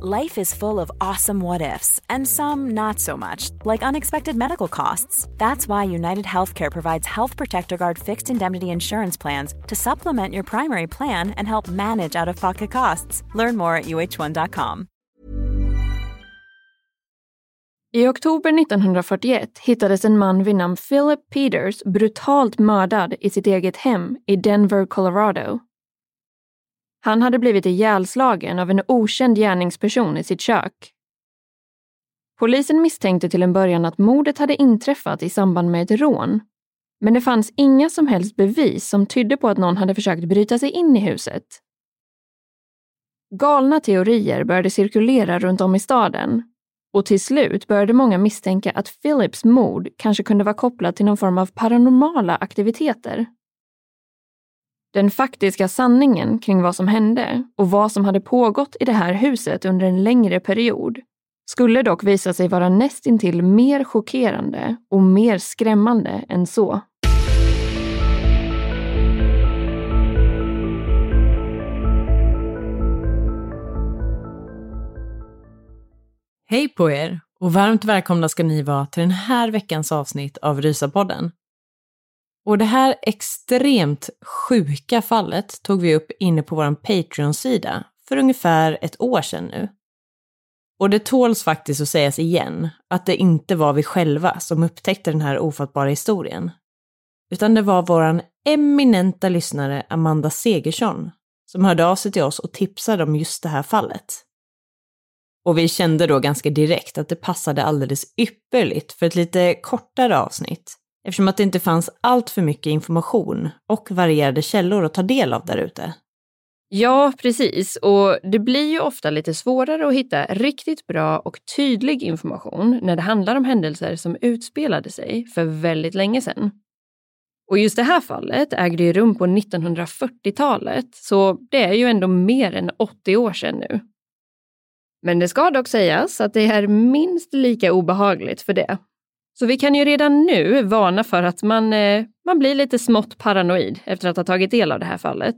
Life 0.00 0.40
is 0.40 0.54
full 0.54 0.80
of 0.80 0.90
awesome 1.00 1.40
what 1.40 1.60
ifs, 1.60 2.00
and 2.08 2.26
some 2.26 2.70
not 2.70 2.98
so 2.98 3.16
much, 3.16 3.50
like 3.64 3.82
unexpected 3.82 4.34
medical 4.36 4.66
costs. 4.66 5.28
That's 5.36 5.68
why 5.68 5.84
United 5.84 6.24
Healthcare 6.24 6.70
provides 6.70 7.06
Health 7.06 7.36
Protector 7.36 7.76
Guard 7.76 7.98
fixed 7.98 8.30
indemnity 8.30 8.70
insurance 8.70 9.18
plans 9.18 9.54
to 9.68 9.74
supplement 9.74 10.32
your 10.34 10.44
primary 10.44 10.86
plan 10.86 11.30
and 11.36 11.46
help 11.46 11.68
manage 11.68 12.16
out 12.16 12.28
of 12.28 12.36
pocket 12.36 12.70
costs. 12.70 13.22
Learn 13.34 13.56
more 13.56 13.76
at 13.76 13.84
uh1.com. 13.84 14.88
I 17.94 18.06
oktober 18.06 18.50
1941 18.50 19.48
hittades 19.60 20.04
en 20.04 20.18
man 20.18 20.42
vid 20.42 20.56
namn 20.56 20.76
Philip 20.76 21.20
Peters 21.30 21.82
brutalt 21.84 22.58
mördad 22.58 23.14
i 23.20 23.30
sitt 23.30 23.46
eget 23.46 23.76
hem 23.76 24.16
i 24.26 24.36
Denver, 24.36 24.86
Colorado. 24.86 25.60
Han 27.04 27.22
hade 27.22 27.38
blivit 27.38 27.66
ihjälslagen 27.66 28.58
av 28.58 28.70
en 28.70 28.82
okänd 28.88 29.36
gärningsperson 29.36 30.16
i 30.16 30.24
sitt 30.24 30.40
kök. 30.40 30.92
Polisen 32.38 32.82
misstänkte 32.82 33.28
till 33.28 33.42
en 33.42 33.52
början 33.52 33.84
att 33.84 33.98
mordet 33.98 34.38
hade 34.38 34.62
inträffat 34.62 35.22
i 35.22 35.30
samband 35.30 35.70
med 35.70 35.82
ett 35.82 36.00
rån. 36.00 36.40
Men 37.00 37.14
det 37.14 37.20
fanns 37.20 37.52
inga 37.56 37.90
som 37.90 38.06
helst 38.06 38.36
bevis 38.36 38.88
som 38.88 39.06
tydde 39.06 39.36
på 39.36 39.48
att 39.48 39.58
någon 39.58 39.76
hade 39.76 39.94
försökt 39.94 40.24
bryta 40.24 40.58
sig 40.58 40.70
in 40.70 40.96
i 40.96 41.00
huset. 41.00 41.44
Galna 43.34 43.80
teorier 43.80 44.44
började 44.44 44.70
cirkulera 44.70 45.38
runt 45.38 45.60
om 45.60 45.74
i 45.74 45.80
staden 45.80 46.42
och 46.92 47.06
till 47.06 47.20
slut 47.20 47.66
började 47.66 47.92
många 47.92 48.18
misstänka 48.18 48.70
att 48.70 49.02
Philips 49.02 49.44
mord 49.44 49.88
kanske 49.96 50.22
kunde 50.22 50.44
vara 50.44 50.54
kopplat 50.54 50.96
till 50.96 51.06
någon 51.06 51.16
form 51.16 51.38
av 51.38 51.46
paranormala 51.46 52.36
aktiviteter. 52.36 53.26
Den 54.94 55.10
faktiska 55.10 55.68
sanningen 55.68 56.38
kring 56.38 56.62
vad 56.62 56.76
som 56.76 56.88
hände 56.88 57.42
och 57.56 57.70
vad 57.70 57.92
som 57.92 58.04
hade 58.04 58.20
pågått 58.20 58.76
i 58.80 58.84
det 58.84 58.92
här 58.92 59.12
huset 59.12 59.64
under 59.64 59.86
en 59.86 60.04
längre 60.04 60.40
period 60.40 60.98
skulle 61.50 61.82
dock 61.82 62.04
visa 62.04 62.32
sig 62.32 62.48
vara 62.48 62.68
nästintill 62.68 63.42
mer 63.42 63.84
chockerande 63.84 64.76
och 64.90 65.02
mer 65.02 65.38
skrämmande 65.38 66.24
än 66.28 66.46
så. 66.46 66.80
Hej 76.46 76.68
på 76.68 76.90
er 76.90 77.20
och 77.40 77.52
varmt 77.52 77.84
välkomna 77.84 78.28
ska 78.28 78.42
ni 78.42 78.62
vara 78.62 78.86
till 78.86 79.00
den 79.00 79.10
här 79.10 79.50
veckans 79.50 79.92
avsnitt 79.92 80.38
av 80.38 80.62
Rysapodden. 80.62 81.30
Och 82.44 82.58
det 82.58 82.64
här 82.64 82.94
extremt 83.02 84.10
sjuka 84.24 85.02
fallet 85.02 85.62
tog 85.62 85.80
vi 85.80 85.94
upp 85.94 86.10
inne 86.18 86.42
på 86.42 86.56
vår 86.56 86.74
Patreon-sida 86.74 87.84
för 88.08 88.16
ungefär 88.16 88.78
ett 88.82 89.00
år 89.00 89.22
sedan 89.22 89.44
nu. 89.44 89.68
Och 90.78 90.90
det 90.90 91.04
tåls 91.04 91.42
faktiskt 91.42 91.80
att 91.80 91.88
sägas 91.88 92.18
igen 92.18 92.68
att 92.90 93.06
det 93.06 93.16
inte 93.16 93.54
var 93.54 93.72
vi 93.72 93.82
själva 93.82 94.40
som 94.40 94.62
upptäckte 94.62 95.10
den 95.10 95.20
här 95.20 95.38
ofattbara 95.38 95.88
historien. 95.88 96.50
Utan 97.30 97.54
det 97.54 97.62
var 97.62 97.82
vår 97.82 98.22
eminenta 98.44 99.28
lyssnare 99.28 99.86
Amanda 99.88 100.30
Segersson 100.30 101.10
som 101.46 101.64
hörde 101.64 101.86
av 101.86 101.96
sig 101.96 102.12
till 102.12 102.22
oss 102.22 102.38
och 102.38 102.52
tipsade 102.52 103.02
om 103.02 103.16
just 103.16 103.42
det 103.42 103.48
här 103.48 103.62
fallet. 103.62 104.14
Och 105.44 105.58
vi 105.58 105.68
kände 105.68 106.06
då 106.06 106.18
ganska 106.18 106.50
direkt 106.50 106.98
att 106.98 107.08
det 107.08 107.16
passade 107.16 107.64
alldeles 107.64 108.04
ypperligt 108.16 108.92
för 108.92 109.06
ett 109.06 109.14
lite 109.14 109.54
kortare 109.62 110.18
avsnitt 110.18 110.78
eftersom 111.04 111.28
att 111.28 111.36
det 111.36 111.42
inte 111.42 111.60
fanns 111.60 111.90
allt 112.00 112.30
för 112.30 112.42
mycket 112.42 112.70
information 112.70 113.48
och 113.68 113.90
varierade 113.90 114.42
källor 114.42 114.84
att 114.84 114.94
ta 114.94 115.02
del 115.02 115.32
av 115.32 115.46
därute. 115.46 115.94
Ja, 116.74 117.12
precis. 117.18 117.76
Och 117.76 118.18
det 118.22 118.38
blir 118.38 118.70
ju 118.70 118.80
ofta 118.80 119.10
lite 119.10 119.34
svårare 119.34 119.86
att 119.88 119.94
hitta 119.94 120.24
riktigt 120.24 120.86
bra 120.86 121.18
och 121.18 121.38
tydlig 121.56 122.02
information 122.02 122.78
när 122.82 122.96
det 122.96 123.02
handlar 123.02 123.36
om 123.36 123.44
händelser 123.44 123.96
som 123.96 124.16
utspelade 124.20 124.90
sig 124.90 125.26
för 125.34 125.44
väldigt 125.44 125.94
länge 125.94 126.20
sedan. 126.20 126.50
Och 127.50 127.58
just 127.58 127.76
det 127.76 127.82
här 127.82 128.00
fallet 128.00 128.52
ägde 128.52 128.82
ju 128.84 128.92
rum 128.92 129.14
på 129.14 129.26
1940-talet, 129.26 130.94
så 130.94 131.32
det 131.50 131.64
är 131.64 131.72
ju 131.72 131.86
ändå 131.86 132.06
mer 132.06 132.54
än 132.54 132.70
80 132.76 133.16
år 133.16 133.32
sedan 133.32 133.54
nu. 133.58 133.80
Men 135.02 135.18
det 135.18 135.28
ska 135.28 135.50
dock 135.50 135.68
sägas 135.68 136.20
att 136.20 136.34
det 136.34 136.46
är 136.46 136.66
minst 136.66 137.34
lika 137.34 137.72
obehagligt 137.72 138.42
för 138.42 138.52
det. 138.52 138.78
Så 139.38 139.46
vi 139.46 139.56
kan 139.56 139.74
ju 139.74 139.84
redan 139.84 140.22
nu 140.22 140.62
varna 140.62 141.04
för 141.04 141.22
att 141.22 141.42
man, 141.42 141.72
eh, 141.72 142.04
man 142.26 142.38
blir 142.38 142.54
lite 142.54 142.78
smått 142.78 143.18
paranoid 143.18 143.80
efter 143.84 144.08
att 144.08 144.16
ha 144.16 144.24
tagit 144.24 144.50
del 144.50 144.72
av 144.72 144.80
det 144.80 144.86
här 144.86 144.98
fallet. 144.98 145.36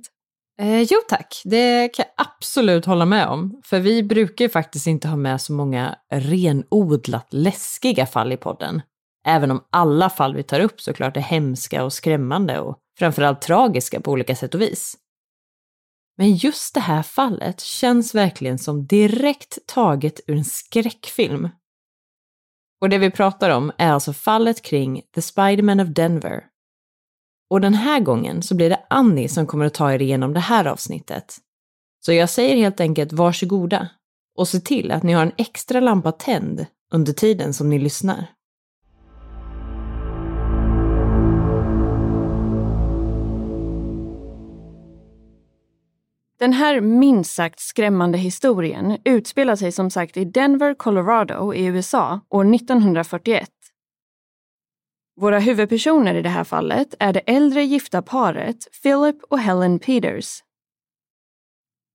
Eh, 0.61 0.83
jo 0.83 0.99
tack, 1.09 1.43
det 1.45 1.89
kan 1.95 2.05
jag 2.17 2.27
absolut 2.27 2.85
hålla 2.85 3.05
med 3.05 3.29
om. 3.29 3.61
För 3.65 3.81
vi 3.81 4.03
brukar 4.03 4.45
ju 4.45 4.49
faktiskt 4.49 4.87
inte 4.87 5.09
ha 5.09 5.17
med 5.17 5.41
så 5.41 5.53
många 5.53 5.95
renodlat 6.13 7.29
läskiga 7.31 8.07
fall 8.07 8.33
i 8.33 8.37
podden. 8.37 8.83
Även 9.27 9.51
om 9.51 9.65
alla 9.71 10.11
fall 10.11 10.35
vi 10.35 10.43
tar 10.43 10.61
upp 10.61 10.81
såklart 10.81 11.17
är 11.17 11.21
hemska 11.21 11.85
och 11.85 11.93
skrämmande 11.93 12.61
och 12.61 12.79
framförallt 12.99 13.41
tragiska 13.41 14.01
på 14.01 14.11
olika 14.11 14.37
sätt 14.37 14.55
och 14.55 14.61
vis. 14.61 14.97
Men 16.17 16.35
just 16.35 16.75
det 16.75 16.81
här 16.81 17.03
fallet 17.03 17.61
känns 17.61 18.15
verkligen 18.15 18.59
som 18.59 18.87
direkt 18.87 19.59
taget 19.67 20.21
ur 20.27 20.37
en 20.37 20.45
skräckfilm. 20.45 21.49
Och 22.81 22.89
det 22.89 22.99
vi 22.99 23.11
pratar 23.11 23.51
om 23.51 23.73
är 23.79 23.93
alltså 23.93 24.13
fallet 24.13 24.63
kring 24.63 25.03
The 25.15 25.23
Spiderman 25.23 25.81
of 25.81 25.89
Denver. 25.89 26.45
Och 27.51 27.61
den 27.61 27.75
här 27.75 28.01
gången 28.01 28.43
så 28.43 28.55
blir 28.55 28.71
det 28.71 28.87
Annie 28.91 29.29
som 29.29 29.47
kommer 29.47 29.67
att 29.67 29.75
ta 29.75 29.93
er 29.93 30.03
igenom 30.03 30.35
det 30.35 30.41
här 30.41 30.65
avsnittet. 30.65 31.37
Så 32.07 32.13
jag 32.13 32.31
säger 32.31 32.57
helt 32.57 32.81
enkelt 32.81 33.13
varsågoda 33.13 33.89
och 34.37 34.49
se 34.49 34.61
till 34.61 34.91
att 34.91 35.03
ni 35.03 35.13
har 35.13 35.23
en 35.23 35.33
extra 35.37 35.81
lampa 35.81 36.13
tänd 36.13 36.67
under 36.93 37.13
tiden 37.13 37.55
som 37.55 37.71
ni 37.71 37.79
lyssnar. 37.79 38.27
Den 46.45 46.53
här 46.53 46.81
minst 46.81 47.35
sagt 47.35 47.61
skrämmande 47.61 48.19
historien 48.19 48.99
utspelar 49.05 49.57
sig 49.57 49.73
som 49.73 49.91
sagt 49.91 50.17
i 50.17 50.25
Denver, 50.25 50.75
Colorado 50.75 51.55
i 51.55 51.65
USA 51.65 52.21
år 52.31 52.55
1941. 52.55 53.51
Våra 55.21 55.39
huvudpersoner 55.39 56.15
i 56.15 56.23
det 56.23 56.29
här 56.29 56.45
fallet 56.45 56.95
är 56.99 57.13
det 57.13 57.21
äldre 57.21 57.65
gifta 57.65 58.03
paret 58.03 58.57
Philip 58.83 59.23
och 59.23 59.39
Helen 59.39 59.79
Peters. 59.79 60.43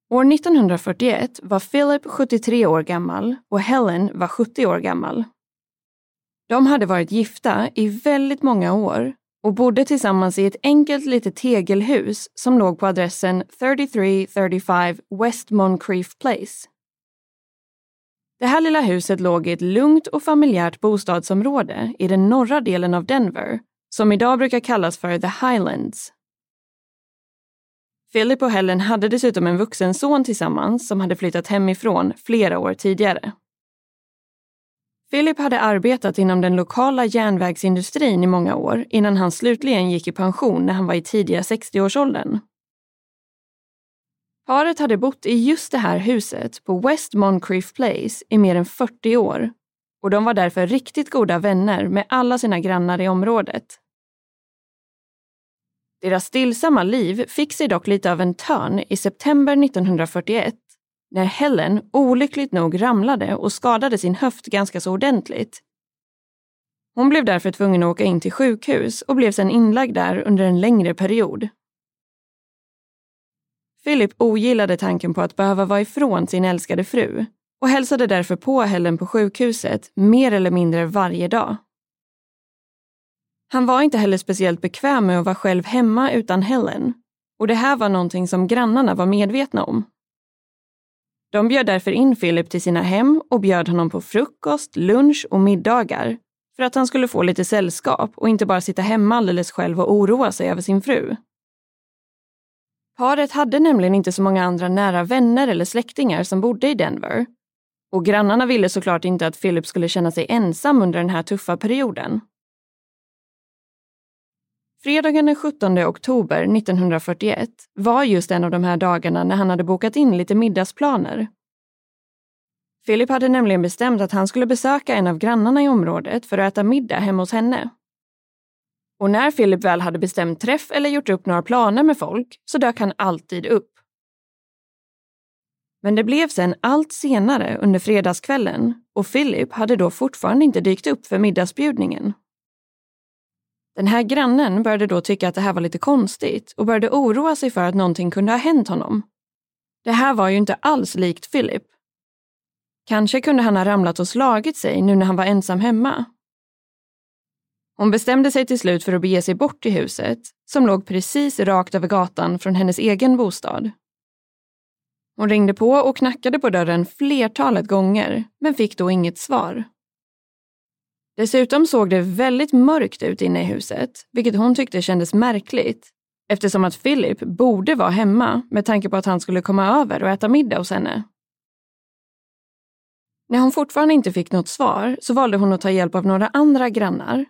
År 0.10 0.34
1941 0.34 1.40
var 1.44 1.60
Philip 1.60 2.06
73 2.06 2.66
år 2.66 2.84
gammal 2.84 3.36
och 3.50 3.62
Helen 3.62 4.12
var 4.14 4.28
70 4.28 4.66
år 4.66 4.80
gammal. 4.80 5.24
De 6.48 6.68
hade 6.68 6.86
varit 6.86 7.12
gifta 7.12 7.70
i 7.76 7.88
väldigt 7.88 8.44
många 8.44 8.74
år 8.74 9.14
och 9.44 9.54
bodde 9.54 9.86
tillsammans 9.86 10.40
i 10.40 10.46
ett 10.46 10.56
enkelt 10.64 11.06
litet 11.06 11.36
tegelhus 11.36 12.28
som 12.36 12.60
låg 12.60 12.80
på 12.80 12.88
adressen 12.88 13.44
3335 13.60 14.98
West 15.20 15.52
Moncrief 15.52 16.18
Place. 16.18 16.68
Det 18.40 18.46
här 18.46 18.62
lilla 18.62 18.82
huset 18.82 19.20
låg 19.20 19.48
i 19.48 19.52
ett 19.52 19.62
lugnt 19.62 20.08
och 20.08 20.24
familjärt 20.24 20.80
bostadsområde 20.80 21.94
i 22.00 22.08
den 22.08 22.30
norra 22.30 22.62
delen 22.62 22.94
av 22.94 23.06
Denver, 23.06 23.60
som 23.90 24.12
idag 24.12 24.40
brukar 24.40 24.60
kallas 24.60 24.98
för 24.98 25.20
The 25.20 25.48
Highlands. 25.48 26.14
Philip 28.14 28.42
och 28.42 28.52
Helen 28.52 28.80
hade 28.80 29.08
dessutom 29.08 29.48
en 29.48 29.58
vuxen 29.58 29.94
son 29.94 30.24
tillsammans 30.24 30.88
som 30.88 31.02
hade 31.02 31.16
flyttat 31.16 31.48
hemifrån 31.48 32.14
flera 32.18 32.60
år 32.60 32.74
tidigare. 32.74 33.32
Philip 35.12 35.38
hade 35.38 35.60
arbetat 35.60 36.18
inom 36.18 36.42
den 36.42 36.56
lokala 36.56 37.06
järnvägsindustrin 37.06 38.24
i 38.24 38.28
många 38.28 38.56
år 38.56 38.86
innan 38.90 39.18
han 39.18 39.32
slutligen 39.32 39.92
gick 39.92 40.08
i 40.08 40.12
pension 40.12 40.66
när 40.66 40.74
han 40.74 40.88
var 40.88 40.94
i 40.94 41.02
tidiga 41.02 41.42
60-årsåldern. 41.42 42.40
Paret 44.48 44.80
hade 44.80 44.98
bott 44.98 45.26
i 45.26 45.44
just 45.44 45.72
det 45.72 45.78
här 45.78 45.98
huset 45.98 46.64
på 46.64 46.80
West 46.80 47.14
Moncrief 47.14 47.74
Place 47.74 48.26
i 48.30 48.38
mer 48.38 48.56
än 48.56 48.66
40 48.66 49.18
år 49.18 49.52
och 50.02 50.10
de 50.10 50.26
var 50.26 50.34
därför 50.34 50.68
riktigt 50.68 51.10
goda 51.10 51.40
vänner 51.40 51.88
med 51.88 52.06
alla 52.10 52.38
sina 52.38 52.60
grannar 52.60 53.02
i 53.02 53.08
området. 53.08 53.80
Deras 56.02 56.26
stillsamma 56.26 56.84
liv 56.84 57.26
fick 57.28 57.54
sig 57.54 57.68
dock 57.68 57.88
lite 57.88 58.12
av 58.12 58.22
en 58.22 58.34
törn 58.34 58.84
i 58.90 58.98
september 58.98 59.64
1941 59.66 60.56
när 61.12 61.26
Helen 61.26 61.90
olyckligt 61.94 62.52
nog 62.52 62.82
ramlade 62.82 63.36
och 63.36 63.54
skadade 63.54 63.98
sin 63.98 64.16
höft 64.16 64.46
ganska 64.46 64.82
så 64.82 64.92
ordentligt. 64.92 65.60
Hon 66.96 67.10
blev 67.10 67.26
därför 67.26 67.52
tvungen 67.52 67.84
att 67.84 67.88
åka 67.88 68.04
in 68.04 68.20
till 68.20 68.32
sjukhus 68.32 69.02
och 69.02 69.16
blev 69.16 69.32
sedan 69.32 69.50
inlagd 69.50 69.94
där 69.94 70.28
under 70.28 70.44
en 70.44 70.62
längre 70.62 70.94
period. 70.94 71.48
Philip 73.84 74.12
ogillade 74.18 74.78
tanken 74.78 75.14
på 75.14 75.22
att 75.22 75.36
behöva 75.36 75.66
vara 75.66 75.82
ifrån 75.82 76.28
sin 76.28 76.46
älskade 76.46 76.84
fru 76.84 77.26
och 77.62 77.70
hälsade 77.70 78.08
därför 78.08 78.36
på 78.36 78.62
Helen 78.62 78.98
på 78.98 79.08
sjukhuset 79.08 79.92
mer 79.96 80.32
eller 80.32 80.52
mindre 80.52 80.86
varje 80.86 81.28
dag. 81.28 81.58
Han 83.52 83.66
var 83.66 83.82
inte 83.82 83.98
heller 83.98 84.18
speciellt 84.18 84.62
bekväm 84.62 85.06
med 85.06 85.20
att 85.20 85.26
vara 85.26 85.36
själv 85.36 85.66
hemma 85.66 86.12
utan 86.12 86.42
Helen 86.42 86.94
och 87.40 87.48
det 87.48 87.54
här 87.54 87.76
var 87.76 87.90
någonting 87.90 88.28
som 88.28 88.48
grannarna 88.48 88.96
var 88.96 89.06
medvetna 89.06 89.64
om. 89.64 89.84
De 91.32 91.48
bjöd 91.48 91.66
därför 91.66 91.92
in 91.92 92.16
Philip 92.16 92.50
till 92.50 92.62
sina 92.62 92.82
hem 92.82 93.22
och 93.30 93.40
bjöd 93.40 93.70
honom 93.70 93.90
på 93.90 94.02
frukost, 94.02 94.76
lunch 94.76 95.26
och 95.32 95.40
middagar 95.40 96.18
för 96.56 96.64
att 96.64 96.76
han 96.76 96.88
skulle 96.88 97.08
få 97.08 97.24
lite 97.24 97.46
sällskap 97.46 98.12
och 98.16 98.30
inte 98.30 98.46
bara 98.46 98.62
sitta 98.62 98.82
hemma 98.82 99.16
alldeles 99.16 99.52
själv 99.52 99.80
och 99.80 99.94
oroa 99.94 100.32
sig 100.32 100.50
över 100.50 100.62
sin 100.62 100.82
fru. 100.82 101.16
Paret 102.98 103.32
hade 103.32 103.60
nämligen 103.60 103.96
inte 103.96 104.12
så 104.12 104.22
många 104.22 104.44
andra 104.44 104.70
nära 104.70 105.04
vänner 105.04 105.48
eller 105.48 105.66
släktingar 105.66 106.24
som 106.24 106.42
bodde 106.42 106.70
i 106.70 106.74
Denver. 106.74 107.26
Och 107.92 108.06
grannarna 108.06 108.46
ville 108.46 108.70
såklart 108.70 109.06
inte 109.06 109.28
att 109.28 109.42
Philip 109.42 109.68
skulle 109.68 109.90
känna 109.90 110.12
sig 110.12 110.26
ensam 110.30 110.82
under 110.82 111.00
den 111.00 111.10
här 111.10 111.24
tuffa 111.24 111.58
perioden. 111.58 112.22
Fredagen 114.84 115.26
den 115.26 115.36
17 115.36 115.78
oktober 115.78 116.42
1941 116.58 117.50
var 117.74 118.04
just 118.04 118.32
en 118.32 118.44
av 118.44 118.52
de 118.52 118.64
här 118.64 118.78
dagarna 118.78 119.24
när 119.24 119.36
han 119.36 119.50
hade 119.50 119.64
bokat 119.64 119.96
in 119.96 120.18
lite 120.18 120.36
middagsplaner. 120.36 121.28
Philip 122.86 123.10
hade 123.10 123.30
nämligen 123.30 123.62
bestämt 123.62 124.02
att 124.02 124.12
han 124.12 124.28
skulle 124.28 124.46
besöka 124.46 124.96
en 124.96 125.08
av 125.08 125.18
grannarna 125.18 125.64
i 125.64 125.68
området 125.68 126.26
för 126.26 126.38
att 126.38 126.54
äta 126.54 126.64
middag 126.64 127.00
hemma 127.00 127.22
hos 127.22 127.32
henne. 127.32 127.70
Och 129.00 129.12
när 129.12 129.32
Philip 129.32 129.64
väl 129.64 129.82
hade 129.82 130.00
bestämt 130.00 130.40
träff 130.40 130.72
eller 130.72 130.90
gjort 130.90 131.10
upp 131.10 131.26
några 131.26 131.42
planer 131.42 131.84
med 131.84 131.98
folk 131.98 132.40
så 132.46 132.58
dök 132.58 132.80
han 132.80 132.94
alltid 132.98 133.46
upp. 133.46 133.72
Men 135.82 135.96
det 135.96 136.04
blev 136.04 136.28
sen 136.28 136.56
allt 136.62 136.92
senare 136.92 137.58
under 137.62 137.80
fredagskvällen 137.80 138.74
och 138.96 139.12
Philip 139.12 139.54
hade 139.54 139.76
då 139.76 139.92
fortfarande 139.92 140.46
inte 140.46 140.62
dykt 140.62 140.88
upp 140.88 141.06
för 141.06 141.20
middagsbjudningen. 141.20 142.14
Den 143.80 143.88
här 143.88 144.04
grannen 144.04 144.64
började 144.64 144.88
då 144.88 145.02
tycka 145.02 145.28
att 145.28 145.36
det 145.36 145.42
här 145.42 145.54
var 145.54 145.62
lite 145.62 145.78
konstigt 145.78 146.54
och 146.58 146.66
började 146.66 146.90
oroa 146.90 147.36
sig 147.36 147.52
för 147.52 147.64
att 147.64 147.76
någonting 147.76 148.12
kunde 148.12 148.32
ha 148.32 148.40
hänt 148.40 148.68
honom. 148.68 149.02
Det 149.84 149.92
här 149.92 150.14
var 150.14 150.30
ju 150.30 150.38
inte 150.38 150.54
alls 150.54 150.96
likt 150.96 151.32
Philip. 151.32 151.64
Kanske 152.86 153.22
kunde 153.22 153.44
han 153.44 153.58
ha 153.58 153.66
ramlat 153.66 154.00
och 154.00 154.08
slagit 154.08 154.58
sig 154.58 154.82
nu 154.82 154.96
när 154.96 155.06
han 155.06 155.16
var 155.16 155.26
ensam 155.26 155.60
hemma. 155.60 156.06
Hon 157.78 157.92
bestämde 157.92 158.32
sig 158.32 158.46
till 158.46 158.60
slut 158.60 158.84
för 158.84 158.94
att 158.94 159.02
bege 159.02 159.22
sig 159.22 159.36
bort 159.36 159.62
till 159.62 159.74
huset, 159.74 160.20
som 160.46 160.68
låg 160.68 160.86
precis 160.86 161.40
rakt 161.40 161.76
över 161.76 161.88
gatan 161.88 162.40
från 162.40 162.56
hennes 162.56 162.80
egen 162.80 163.18
bostad. 163.18 163.72
Hon 165.16 165.30
ringde 165.30 165.54
på 165.54 165.72
och 165.72 165.98
knackade 165.98 166.40
på 166.40 166.50
dörren 166.50 166.86
flertalet 166.86 167.68
gånger, 167.68 168.24
men 168.40 168.54
fick 168.54 168.78
då 168.78 168.92
inget 168.92 169.18
svar. 169.18 169.64
Dessutom 171.20 171.66
såg 171.66 171.90
det 171.90 172.02
väldigt 172.02 172.54
mörkt 172.54 173.04
ut 173.04 173.22
inne 173.22 173.42
i 173.42 173.46
huset, 173.46 173.92
vilket 174.12 174.36
hon 174.36 174.56
tyckte 174.56 174.82
kändes 174.82 175.14
märkligt 175.14 175.90
eftersom 176.32 176.64
att 176.64 176.84
Philip 176.84 177.20
borde 177.20 177.76
vara 177.76 177.90
hemma 177.90 178.42
med 178.52 178.66
tanke 178.66 178.90
på 178.90 178.96
att 178.96 179.06
han 179.06 179.20
skulle 179.20 179.42
komma 179.42 179.82
över 179.82 180.04
och 180.04 180.10
äta 180.10 180.28
middag 180.28 180.58
hos 180.58 180.70
henne. 180.70 181.04
När 183.30 183.40
hon 183.40 183.52
fortfarande 183.52 183.94
inte 183.94 184.12
fick 184.12 184.32
något 184.32 184.48
svar 184.48 184.98
så 185.02 185.14
valde 185.14 185.38
hon 185.38 185.54
att 185.54 185.62
ta 185.62 185.72
hjälp 185.72 185.96
av 185.96 186.06
några 186.06 186.28
andra 186.28 186.70
grannar 186.70 187.26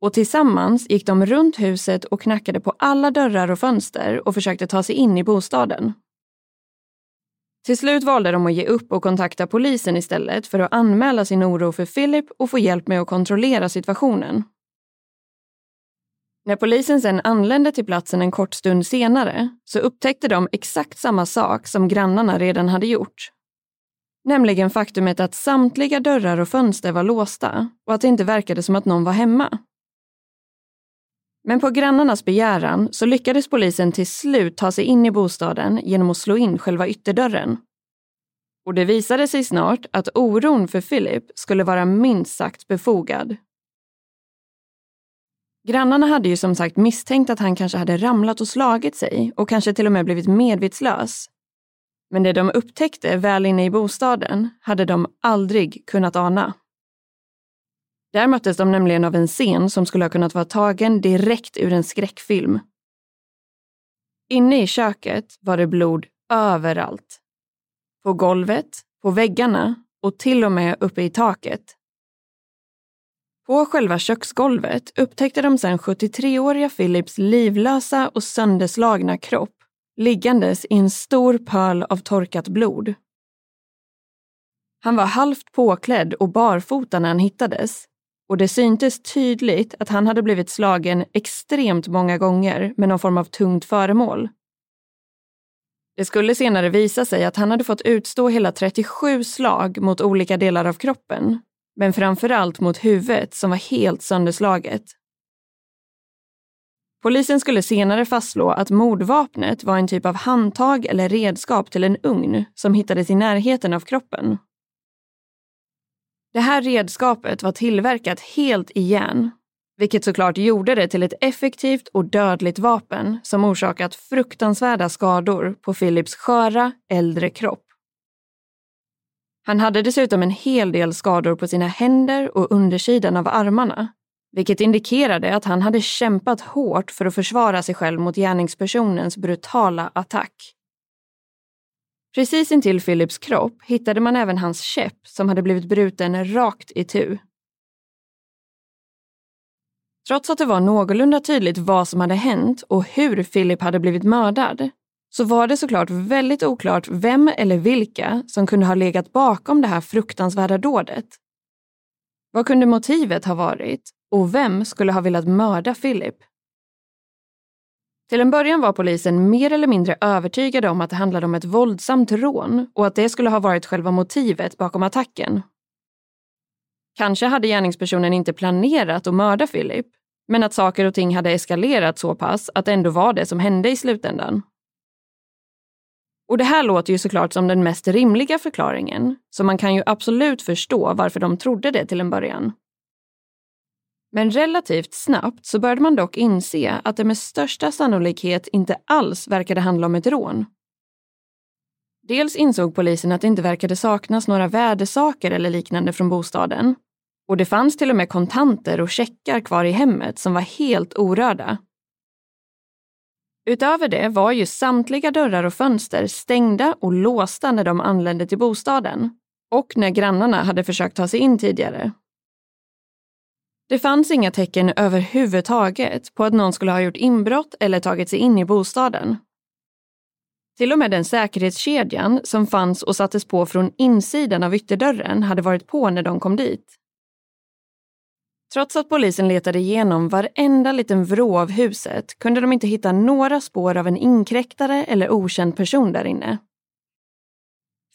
och 0.00 0.12
tillsammans 0.12 0.90
gick 0.90 1.06
de 1.06 1.26
runt 1.26 1.58
huset 1.58 2.04
och 2.04 2.20
knackade 2.20 2.60
på 2.60 2.74
alla 2.78 3.10
dörrar 3.10 3.50
och 3.50 3.58
fönster 3.58 4.28
och 4.28 4.34
försökte 4.34 4.66
ta 4.66 4.82
sig 4.82 4.94
in 4.94 5.18
i 5.18 5.24
bostaden. 5.24 5.92
Till 7.66 7.78
slut 7.78 8.04
valde 8.04 8.30
de 8.30 8.46
att 8.46 8.52
ge 8.52 8.66
upp 8.66 8.92
och 8.92 9.02
kontakta 9.02 9.46
polisen 9.46 9.96
istället 9.96 10.46
för 10.46 10.58
att 10.58 10.72
anmäla 10.72 11.24
sin 11.24 11.44
oro 11.44 11.72
för 11.72 11.86
Philip 11.86 12.26
och 12.38 12.50
få 12.50 12.58
hjälp 12.58 12.88
med 12.88 13.00
att 13.00 13.08
kontrollera 13.08 13.68
situationen. 13.68 14.44
När 16.44 16.56
polisen 16.56 17.00
sen 17.00 17.20
anlände 17.24 17.72
till 17.72 17.86
platsen 17.86 18.22
en 18.22 18.30
kort 18.30 18.54
stund 18.54 18.86
senare 18.86 19.48
så 19.64 19.78
upptäckte 19.78 20.28
de 20.28 20.48
exakt 20.52 20.98
samma 20.98 21.26
sak 21.26 21.66
som 21.66 21.88
grannarna 21.88 22.38
redan 22.38 22.68
hade 22.68 22.86
gjort. 22.86 23.32
Nämligen 24.24 24.70
faktumet 24.70 25.20
att 25.20 25.34
samtliga 25.34 26.00
dörrar 26.00 26.40
och 26.40 26.48
fönster 26.48 26.92
var 26.92 27.02
låsta 27.02 27.68
och 27.86 27.94
att 27.94 28.00
det 28.00 28.08
inte 28.08 28.24
verkade 28.24 28.62
som 28.62 28.76
att 28.76 28.84
någon 28.84 29.04
var 29.04 29.12
hemma. 29.12 29.58
Men 31.44 31.60
på 31.60 31.70
grannarnas 31.70 32.24
begäran 32.24 32.88
så 32.92 33.06
lyckades 33.06 33.48
polisen 33.48 33.92
till 33.92 34.06
slut 34.06 34.56
ta 34.56 34.72
sig 34.72 34.84
in 34.84 35.06
i 35.06 35.10
bostaden 35.10 35.80
genom 35.84 36.10
att 36.10 36.16
slå 36.16 36.36
in 36.36 36.58
själva 36.58 36.88
ytterdörren. 36.88 37.56
Och 38.66 38.74
det 38.74 38.84
visade 38.84 39.28
sig 39.28 39.44
snart 39.44 39.86
att 39.90 40.08
oron 40.14 40.68
för 40.68 40.80
Philip 40.80 41.24
skulle 41.34 41.64
vara 41.64 41.84
minst 41.84 42.36
sagt 42.36 42.68
befogad. 42.68 43.36
Grannarna 45.68 46.06
hade 46.06 46.28
ju 46.28 46.36
som 46.36 46.54
sagt 46.54 46.76
misstänkt 46.76 47.30
att 47.30 47.38
han 47.38 47.56
kanske 47.56 47.78
hade 47.78 47.96
ramlat 47.96 48.40
och 48.40 48.48
slagit 48.48 48.96
sig 48.96 49.32
och 49.36 49.48
kanske 49.48 49.74
till 49.74 49.86
och 49.86 49.92
med 49.92 50.04
blivit 50.04 50.26
medvetslös. 50.26 51.26
Men 52.10 52.22
det 52.22 52.32
de 52.32 52.50
upptäckte 52.54 53.16
väl 53.16 53.46
inne 53.46 53.64
i 53.64 53.70
bostaden 53.70 54.48
hade 54.60 54.84
de 54.84 55.06
aldrig 55.22 55.86
kunnat 55.86 56.16
ana. 56.16 56.54
Där 58.12 58.26
möttes 58.26 58.56
de 58.56 58.72
nämligen 58.72 59.04
av 59.04 59.14
en 59.14 59.26
scen 59.26 59.70
som 59.70 59.86
skulle 59.86 60.04
ha 60.04 60.10
kunnat 60.10 60.34
vara 60.34 60.44
tagen 60.44 61.00
direkt 61.00 61.56
ur 61.56 61.72
en 61.72 61.84
skräckfilm. 61.84 62.58
Inne 64.28 64.62
i 64.62 64.66
köket 64.66 65.36
var 65.40 65.56
det 65.56 65.66
blod 65.66 66.06
överallt. 66.32 67.20
På 68.02 68.12
golvet, 68.12 68.80
på 69.02 69.10
väggarna 69.10 69.74
och 70.02 70.18
till 70.18 70.44
och 70.44 70.52
med 70.52 70.76
uppe 70.80 71.02
i 71.02 71.10
taket. 71.10 71.76
På 73.46 73.66
själva 73.66 73.98
köksgolvet 73.98 74.98
upptäckte 74.98 75.42
de 75.42 75.58
sedan 75.58 75.78
73-åriga 75.78 76.68
Philips 76.68 77.18
livlösa 77.18 78.08
och 78.08 78.22
sönderslagna 78.22 79.18
kropp 79.18 79.54
liggandes 79.96 80.64
i 80.64 80.74
en 80.74 80.90
stor 80.90 81.38
pöl 81.38 81.82
av 81.82 81.96
torkat 81.96 82.48
blod. 82.48 82.94
Han 84.80 84.96
var 84.96 85.06
halvt 85.06 85.52
påklädd 85.52 86.14
och 86.14 86.28
barfota 86.28 86.98
när 86.98 87.08
han 87.08 87.18
hittades 87.18 87.84
och 88.28 88.36
det 88.36 88.48
syntes 88.48 89.02
tydligt 89.02 89.74
att 89.78 89.88
han 89.88 90.06
hade 90.06 90.22
blivit 90.22 90.50
slagen 90.50 91.04
extremt 91.12 91.88
många 91.88 92.18
gånger 92.18 92.74
med 92.76 92.88
någon 92.88 92.98
form 92.98 93.18
av 93.18 93.24
tungt 93.24 93.64
föremål. 93.64 94.28
Det 95.96 96.04
skulle 96.04 96.34
senare 96.34 96.68
visa 96.68 97.04
sig 97.04 97.24
att 97.24 97.36
han 97.36 97.50
hade 97.50 97.64
fått 97.64 97.80
utstå 97.80 98.28
hela 98.28 98.52
37 98.52 99.24
slag 99.24 99.80
mot 99.80 100.00
olika 100.00 100.36
delar 100.36 100.64
av 100.64 100.72
kroppen, 100.72 101.38
men 101.76 101.92
framförallt 101.92 102.60
mot 102.60 102.84
huvudet 102.84 103.34
som 103.34 103.50
var 103.50 103.70
helt 103.70 104.02
sönderslaget. 104.02 104.82
Polisen 107.02 107.40
skulle 107.40 107.62
senare 107.62 108.04
fastslå 108.04 108.50
att 108.50 108.70
mordvapnet 108.70 109.64
var 109.64 109.78
en 109.78 109.88
typ 109.88 110.06
av 110.06 110.14
handtag 110.14 110.86
eller 110.86 111.08
redskap 111.08 111.70
till 111.70 111.84
en 111.84 111.96
ugn 112.02 112.44
som 112.54 112.74
hittades 112.74 113.10
i 113.10 113.14
närheten 113.14 113.72
av 113.72 113.80
kroppen. 113.80 114.38
Det 116.32 116.40
här 116.40 116.62
redskapet 116.62 117.42
var 117.42 117.52
tillverkat 117.52 118.20
helt 118.20 118.70
i 118.74 118.80
järn, 118.80 119.30
vilket 119.76 120.04
såklart 120.04 120.38
gjorde 120.38 120.74
det 120.74 120.88
till 120.88 121.02
ett 121.02 121.14
effektivt 121.20 121.88
och 121.88 122.04
dödligt 122.04 122.58
vapen 122.58 123.18
som 123.22 123.44
orsakat 123.44 123.94
fruktansvärda 123.94 124.88
skador 124.88 125.56
på 125.60 125.74
Philips 125.74 126.14
sköra, 126.14 126.72
äldre 126.90 127.30
kropp. 127.30 127.64
Han 129.46 129.60
hade 129.60 129.82
dessutom 129.82 130.22
en 130.22 130.30
hel 130.30 130.72
del 130.72 130.94
skador 130.94 131.36
på 131.36 131.48
sina 131.48 131.66
händer 131.66 132.36
och 132.36 132.52
undersidan 132.52 133.16
av 133.16 133.28
armarna, 133.28 133.88
vilket 134.32 134.60
indikerade 134.60 135.36
att 135.36 135.44
han 135.44 135.62
hade 135.62 135.80
kämpat 135.80 136.40
hårt 136.40 136.90
för 136.90 137.06
att 137.06 137.14
försvara 137.14 137.62
sig 137.62 137.74
själv 137.74 138.00
mot 138.00 138.16
gärningspersonens 138.16 139.16
brutala 139.16 139.90
attack. 139.94 140.32
Precis 142.14 142.52
intill 142.52 142.80
Philips 142.80 143.18
kropp 143.18 143.62
hittade 143.62 144.00
man 144.00 144.16
även 144.16 144.38
hans 144.38 144.60
käpp 144.60 145.06
som 145.06 145.28
hade 145.28 145.42
blivit 145.42 145.64
bruten 145.64 146.34
rakt 146.34 146.72
i 146.74 146.84
tu. 146.84 147.18
Trots 150.08 150.30
att 150.30 150.38
det 150.38 150.44
var 150.44 150.60
någorlunda 150.60 151.20
tydligt 151.20 151.58
vad 151.58 151.88
som 151.88 152.00
hade 152.00 152.14
hänt 152.14 152.62
och 152.62 152.84
hur 152.84 153.22
Philip 153.22 153.62
hade 153.62 153.80
blivit 153.80 154.02
mördad 154.02 154.70
så 155.10 155.24
var 155.24 155.46
det 155.46 155.56
såklart 155.56 155.90
väldigt 155.90 156.42
oklart 156.42 156.88
vem 156.88 157.30
eller 157.36 157.58
vilka 157.58 158.22
som 158.26 158.46
kunde 158.46 158.66
ha 158.66 158.74
legat 158.74 159.12
bakom 159.12 159.62
det 159.62 159.68
här 159.68 159.80
fruktansvärda 159.80 160.58
dådet. 160.58 161.06
Vad 162.30 162.46
kunde 162.46 162.66
motivet 162.66 163.24
ha 163.24 163.34
varit 163.34 163.90
och 164.10 164.34
vem 164.34 164.64
skulle 164.64 164.92
ha 164.92 165.00
velat 165.00 165.28
mörda 165.28 165.74
Philip? 165.74 166.16
Till 168.12 168.20
en 168.20 168.30
början 168.30 168.60
var 168.60 168.72
polisen 168.72 169.30
mer 169.30 169.52
eller 169.52 169.66
mindre 169.66 169.96
övertygade 170.00 170.68
om 170.68 170.80
att 170.80 170.90
det 170.90 170.96
handlade 170.96 171.26
om 171.26 171.34
ett 171.34 171.44
våldsamt 171.44 172.12
rån 172.12 172.66
och 172.74 172.86
att 172.86 172.94
det 172.94 173.08
skulle 173.08 173.30
ha 173.30 173.40
varit 173.40 173.66
själva 173.66 173.90
motivet 173.90 174.56
bakom 174.56 174.82
attacken. 174.82 175.42
Kanske 176.98 177.26
hade 177.26 177.48
gärningspersonen 177.48 178.12
inte 178.12 178.32
planerat 178.32 179.06
att 179.06 179.14
mörda 179.14 179.46
Philip, 179.46 179.86
men 180.28 180.42
att 180.42 180.52
saker 180.52 180.84
och 180.84 180.94
ting 180.94 181.16
hade 181.16 181.30
eskalerat 181.30 181.98
så 181.98 182.14
pass 182.14 182.50
att 182.54 182.64
det 182.64 182.72
ändå 182.72 182.90
var 182.90 183.12
det 183.12 183.26
som 183.26 183.40
hände 183.40 183.70
i 183.70 183.76
slutändan. 183.76 184.42
Och 186.28 186.38
det 186.38 186.44
här 186.44 186.62
låter 186.62 186.92
ju 186.92 186.98
såklart 186.98 187.32
som 187.32 187.48
den 187.48 187.62
mest 187.62 187.88
rimliga 187.88 188.38
förklaringen, 188.38 189.16
så 189.30 189.44
man 189.44 189.58
kan 189.58 189.74
ju 189.74 189.82
absolut 189.86 190.42
förstå 190.42 190.94
varför 190.94 191.20
de 191.20 191.36
trodde 191.36 191.70
det 191.70 191.86
till 191.86 192.00
en 192.00 192.10
början. 192.10 192.52
Men 194.12 194.30
relativt 194.30 194.94
snabbt 194.94 195.46
så 195.46 195.58
började 195.58 195.80
man 195.80 195.96
dock 195.96 196.16
inse 196.16 196.80
att 196.84 196.96
det 196.96 197.04
med 197.04 197.18
största 197.18 197.72
sannolikhet 197.72 198.48
inte 198.52 198.76
alls 198.84 199.28
verkade 199.28 199.60
handla 199.60 199.86
om 199.86 199.94
ett 199.94 200.06
rån. 200.06 200.46
Dels 202.02 202.36
insåg 202.36 202.74
polisen 202.74 203.12
att 203.12 203.20
det 203.20 203.26
inte 203.26 203.42
verkade 203.42 203.76
saknas 203.76 204.28
några 204.28 204.48
värdesaker 204.48 205.30
eller 205.30 205.50
liknande 205.50 205.92
från 205.92 206.08
bostaden. 206.08 206.74
Och 207.28 207.36
det 207.36 207.44
fanns 207.44 207.76
till 207.76 207.90
och 207.90 207.96
med 207.96 208.08
kontanter 208.08 208.80
och 208.80 208.90
checkar 208.90 209.40
kvar 209.40 209.64
i 209.64 209.70
hemmet 209.70 210.18
som 210.18 210.34
var 210.34 210.40
helt 210.40 210.98
orörda. 210.98 211.58
Utöver 213.46 213.88
det 213.88 214.08
var 214.08 214.32
ju 214.32 214.46
samtliga 214.46 215.10
dörrar 215.10 215.44
och 215.44 215.54
fönster 215.54 216.06
stängda 216.06 216.76
och 216.80 216.92
låsta 216.92 217.52
när 217.52 217.64
de 217.64 217.80
anlände 217.80 218.26
till 218.26 218.38
bostaden 218.38 219.18
och 219.50 219.72
när 219.76 219.90
grannarna 219.90 220.42
hade 220.42 220.64
försökt 220.64 220.96
ta 220.96 221.08
sig 221.08 221.20
in 221.20 221.38
tidigare. 221.38 221.92
Det 223.72 223.78
fanns 223.78 224.10
inga 224.10 224.30
tecken 224.30 224.72
överhuvudtaget 224.76 226.14
på 226.14 226.24
att 226.24 226.32
någon 226.32 226.52
skulle 226.52 226.72
ha 226.72 226.80
gjort 226.80 226.96
inbrott 226.96 227.54
eller 227.60 227.80
tagit 227.80 228.08
sig 228.08 228.18
in 228.18 228.38
i 228.38 228.44
bostaden. 228.44 229.16
Till 230.58 230.72
och 230.72 230.78
med 230.78 230.90
den 230.90 231.04
säkerhetskedjan 231.04 232.20
som 232.24 232.46
fanns 232.46 232.82
och 232.82 232.96
sattes 232.96 233.24
på 233.24 233.46
från 233.46 233.72
insidan 233.78 234.42
av 234.42 234.54
ytterdörren 234.54 235.22
hade 235.22 235.42
varit 235.42 235.66
på 235.66 235.90
när 235.90 236.02
de 236.02 236.20
kom 236.20 236.36
dit. 236.36 236.74
Trots 238.52 238.76
att 238.76 238.88
polisen 238.88 239.28
letade 239.28 239.58
igenom 239.58 240.08
varenda 240.08 240.72
liten 240.72 241.04
vrå 241.04 241.38
av 241.38 241.50
huset 241.50 242.18
kunde 242.18 242.40
de 242.40 242.52
inte 242.52 242.66
hitta 242.66 242.92
några 242.92 243.40
spår 243.40 243.76
av 243.76 243.86
en 243.86 243.96
inkräktare 243.96 244.84
eller 244.84 245.10
okänd 245.10 245.56
person 245.56 245.92
där 245.92 246.04
inne. 246.04 246.38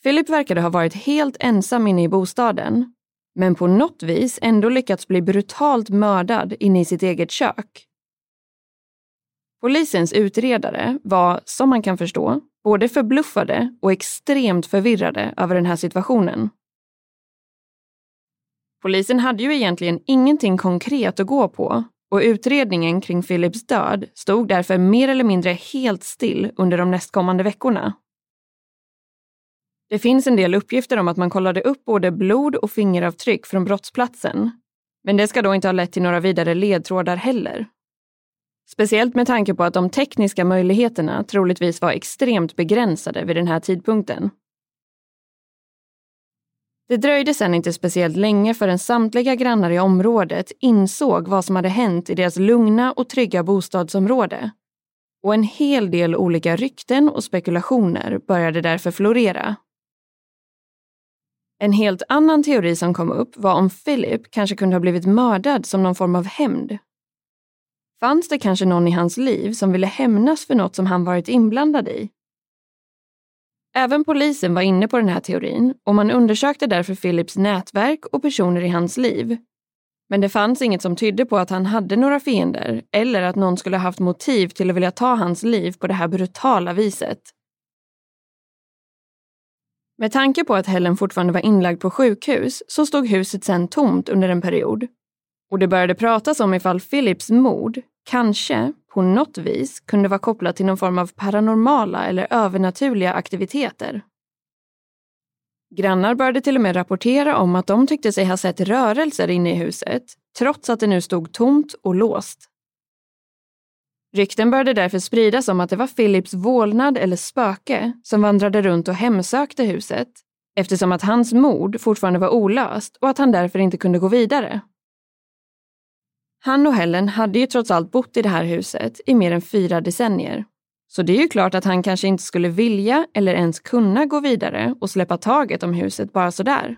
Philip 0.03 0.29
verkade 0.29 0.62
ha 0.62 0.69
varit 0.69 0.93
helt 0.93 1.38
ensam 1.39 1.88
inne 1.88 2.03
i 2.03 2.07
bostaden, 2.07 2.93
men 3.38 3.56
på 3.56 3.67
något 3.67 4.03
vis 4.03 4.39
ändå 4.41 4.70
lyckats 4.70 5.08
bli 5.08 5.22
brutalt 5.22 5.89
mördad 5.89 6.53
inne 6.60 6.82
i 6.82 6.86
sitt 6.86 7.03
eget 7.03 7.32
kök. 7.32 7.88
Polisens 9.62 10.13
utredare 10.13 11.00
var, 11.03 11.41
som 11.46 11.70
man 11.70 11.82
kan 11.82 11.98
förstå, 11.98 12.41
både 12.63 12.89
förbluffade 12.89 13.77
och 13.82 13.91
extremt 13.91 14.65
förvirrade 14.65 15.34
över 15.38 15.56
den 15.56 15.65
här 15.65 15.75
situationen. 15.75 16.50
Polisen 18.82 19.20
hade 19.20 19.44
ju 19.44 19.56
egentligen 19.56 20.00
ingenting 20.06 20.58
konkret 20.58 21.20
att 21.20 21.27
gå 21.27 21.50
på 21.50 21.84
och 22.12 22.22
utredningen 22.24 23.01
kring 23.01 23.24
Philips 23.24 23.67
död 23.67 24.06
stod 24.13 24.48
därför 24.48 24.77
mer 24.77 25.08
eller 25.08 25.24
mindre 25.24 25.51
helt 25.51 26.03
still 26.03 26.51
under 26.56 26.77
de 26.77 26.91
nästkommande 26.91 27.44
veckorna. 27.44 27.94
Det 29.89 30.00
finns 30.00 30.27
en 30.27 30.36
del 30.36 30.56
uppgifter 30.56 30.98
om 30.98 31.08
att 31.08 31.17
man 31.17 31.29
kollade 31.29 31.62
upp 31.62 31.86
både 31.86 32.12
blod 32.12 32.56
och 32.56 32.72
fingeravtryck 32.72 33.46
från 33.46 33.65
brottsplatsen. 33.65 34.51
Men 35.03 35.17
det 35.17 35.27
ska 35.27 35.41
då 35.41 35.56
inte 35.56 35.67
ha 35.67 35.74
lett 35.74 35.91
till 35.91 36.01
några 36.01 36.20
vidare 36.20 36.53
ledtrådar 36.53 37.15
heller. 37.15 37.67
Speciellt 38.70 39.15
med 39.15 39.27
tanke 39.27 39.53
på 39.53 39.63
att 39.63 39.74
de 39.74 39.89
tekniska 39.89 40.46
möjligheterna 40.46 41.24
troligtvis 41.24 41.82
var 41.82 41.91
extremt 41.91 42.56
begränsade 42.56 43.25
vid 43.25 43.36
den 43.36 43.48
här 43.48 43.60
tidpunkten. 43.60 44.29
Det 46.89 46.98
dröjde 46.98 47.34
sedan 47.34 47.53
inte 47.53 47.74
speciellt 47.74 48.17
länge 48.17 48.53
förrän 48.53 48.79
samtliga 48.79 49.36
grannar 49.36 49.72
i 49.72 49.79
området 49.79 50.51
insåg 50.60 51.27
vad 51.27 51.46
som 51.46 51.56
hade 51.56 51.70
hänt 51.70 52.10
i 52.10 52.15
deras 52.15 52.38
lugna 52.38 52.91
och 52.91 53.10
trygga 53.10 53.44
bostadsområde. 53.44 54.51
Och 55.24 55.34
en 55.34 55.44
hel 55.44 55.91
del 55.91 56.15
olika 56.15 56.56
rykten 56.56 57.10
och 57.10 57.24
spekulationer 57.24 58.20
började 58.27 58.62
därför 58.62 58.91
florera. 58.91 59.56
En 61.59 61.73
helt 61.73 62.01
annan 62.09 62.43
teori 62.43 62.75
som 62.75 62.93
kom 62.93 63.11
upp 63.11 63.37
var 63.37 63.53
om 63.53 63.69
Philip 63.69 64.31
kanske 64.31 64.55
kunde 64.55 64.75
ha 64.75 64.79
blivit 64.79 65.05
mördad 65.05 65.65
som 65.65 65.83
någon 65.83 65.95
form 65.95 66.15
av 66.15 66.25
hämnd. 66.25 66.77
Fanns 67.99 68.29
det 68.29 68.39
kanske 68.39 68.65
någon 68.65 68.87
i 68.87 68.91
hans 68.91 69.17
liv 69.17 69.53
som 69.53 69.71
ville 69.71 69.87
hämnas 69.87 70.45
för 70.45 70.55
något 70.55 70.75
som 70.75 70.85
han 70.85 71.03
varit 71.03 71.27
inblandad 71.27 71.87
i? 71.87 72.09
Även 73.75 74.03
polisen 74.03 74.53
var 74.53 74.61
inne 74.61 74.87
på 74.87 74.97
den 74.97 75.09
här 75.09 75.19
teorin 75.19 75.73
och 75.85 75.95
man 75.95 76.11
undersökte 76.11 76.67
därför 76.67 76.95
Philips 76.95 77.37
nätverk 77.37 78.05
och 78.05 78.21
personer 78.21 78.61
i 78.61 78.69
hans 78.69 78.97
liv. 78.97 79.37
Men 80.09 80.21
det 80.21 80.29
fanns 80.29 80.61
inget 80.61 80.81
som 80.81 80.95
tydde 80.95 81.25
på 81.25 81.37
att 81.37 81.49
han 81.49 81.65
hade 81.65 81.95
några 81.95 82.19
fiender 82.19 82.83
eller 82.91 83.21
att 83.21 83.35
någon 83.35 83.57
skulle 83.57 83.77
haft 83.77 83.99
motiv 83.99 84.47
till 84.47 84.69
att 84.69 84.75
vilja 84.75 84.91
ta 84.91 85.15
hans 85.15 85.43
liv 85.43 85.75
på 85.79 85.87
det 85.87 85.93
här 85.93 86.07
brutala 86.07 86.73
viset. 86.73 87.19
Med 89.99 90.11
tanke 90.11 90.43
på 90.43 90.55
att 90.55 90.67
Helen 90.67 90.97
fortfarande 90.97 91.33
var 91.33 91.45
inlagd 91.45 91.81
på 91.81 91.91
sjukhus 91.91 92.63
så 92.67 92.85
stod 92.85 93.07
huset 93.07 93.43
sen 93.43 93.67
tomt 93.67 94.09
under 94.09 94.29
en 94.29 94.41
period. 94.41 94.87
Och 95.51 95.59
det 95.59 95.67
började 95.67 95.95
pratas 95.95 96.39
om 96.39 96.53
ifall 96.53 96.79
Philips 96.79 97.29
mord 97.29 97.81
kanske 98.09 98.73
på 98.93 99.01
något 99.01 99.37
vis 99.37 99.79
kunde 99.79 100.09
vara 100.09 100.19
kopplat 100.19 100.55
till 100.55 100.65
någon 100.65 100.77
form 100.77 100.97
av 100.97 101.11
paranormala 101.15 102.05
eller 102.05 102.27
övernaturliga 102.29 103.13
aktiviteter. 103.13 104.01
Grannar 105.75 106.15
började 106.15 106.41
till 106.41 106.55
och 106.55 106.61
med 106.61 106.75
rapportera 106.75 107.37
om 107.37 107.55
att 107.55 107.67
de 107.67 107.87
tyckte 107.87 108.11
sig 108.11 108.25
ha 108.25 108.37
sett 108.37 108.59
rörelser 108.59 109.27
inne 109.27 109.51
i 109.51 109.55
huset, 109.55 110.03
trots 110.37 110.69
att 110.69 110.79
det 110.79 110.87
nu 110.87 111.01
stod 111.01 111.31
tomt 111.31 111.75
och 111.81 111.95
låst. 111.95 112.49
Rykten 114.15 114.51
började 114.51 114.73
därför 114.73 114.99
spridas 114.99 115.47
om 115.47 115.59
att 115.59 115.69
det 115.69 115.75
var 115.75 115.87
Philips 115.87 116.33
vålnad 116.33 116.97
eller 116.97 117.15
spöke 117.15 117.93
som 118.03 118.21
vandrade 118.21 118.61
runt 118.61 118.87
och 118.87 118.93
hemsökte 118.93 119.63
huset, 119.63 120.07
eftersom 120.55 120.91
att 120.91 121.01
hans 121.01 121.33
mord 121.33 121.79
fortfarande 121.79 122.19
var 122.19 122.29
olöst 122.29 122.97
och 123.01 123.09
att 123.09 123.17
han 123.17 123.31
därför 123.31 123.59
inte 123.59 123.77
kunde 123.77 123.99
gå 123.99 124.07
vidare. 124.07 124.61
Han 126.39 126.67
och 126.67 126.73
Helen 126.73 127.09
hade 127.09 127.39
ju 127.39 127.47
trots 127.47 127.71
allt 127.71 127.91
bott 127.91 128.17
i 128.17 128.21
det 128.21 128.29
här 128.29 128.43
huset 128.43 129.01
i 129.05 129.15
mer 129.15 129.31
än 129.31 129.41
fyra 129.41 129.81
decennier. 129.81 130.45
Så 130.87 131.03
det 131.03 131.17
är 131.17 131.21
ju 131.21 131.27
klart 131.27 131.55
att 131.55 131.65
han 131.65 131.83
kanske 131.83 132.07
inte 132.07 132.23
skulle 132.23 132.49
vilja 132.49 133.07
eller 133.13 133.33
ens 133.33 133.59
kunna 133.59 134.05
gå 134.05 134.19
vidare 134.19 134.75
och 134.81 134.89
släppa 134.89 135.17
taget 135.17 135.63
om 135.63 135.73
huset 135.73 136.13
bara 136.13 136.31
sådär. 136.31 136.77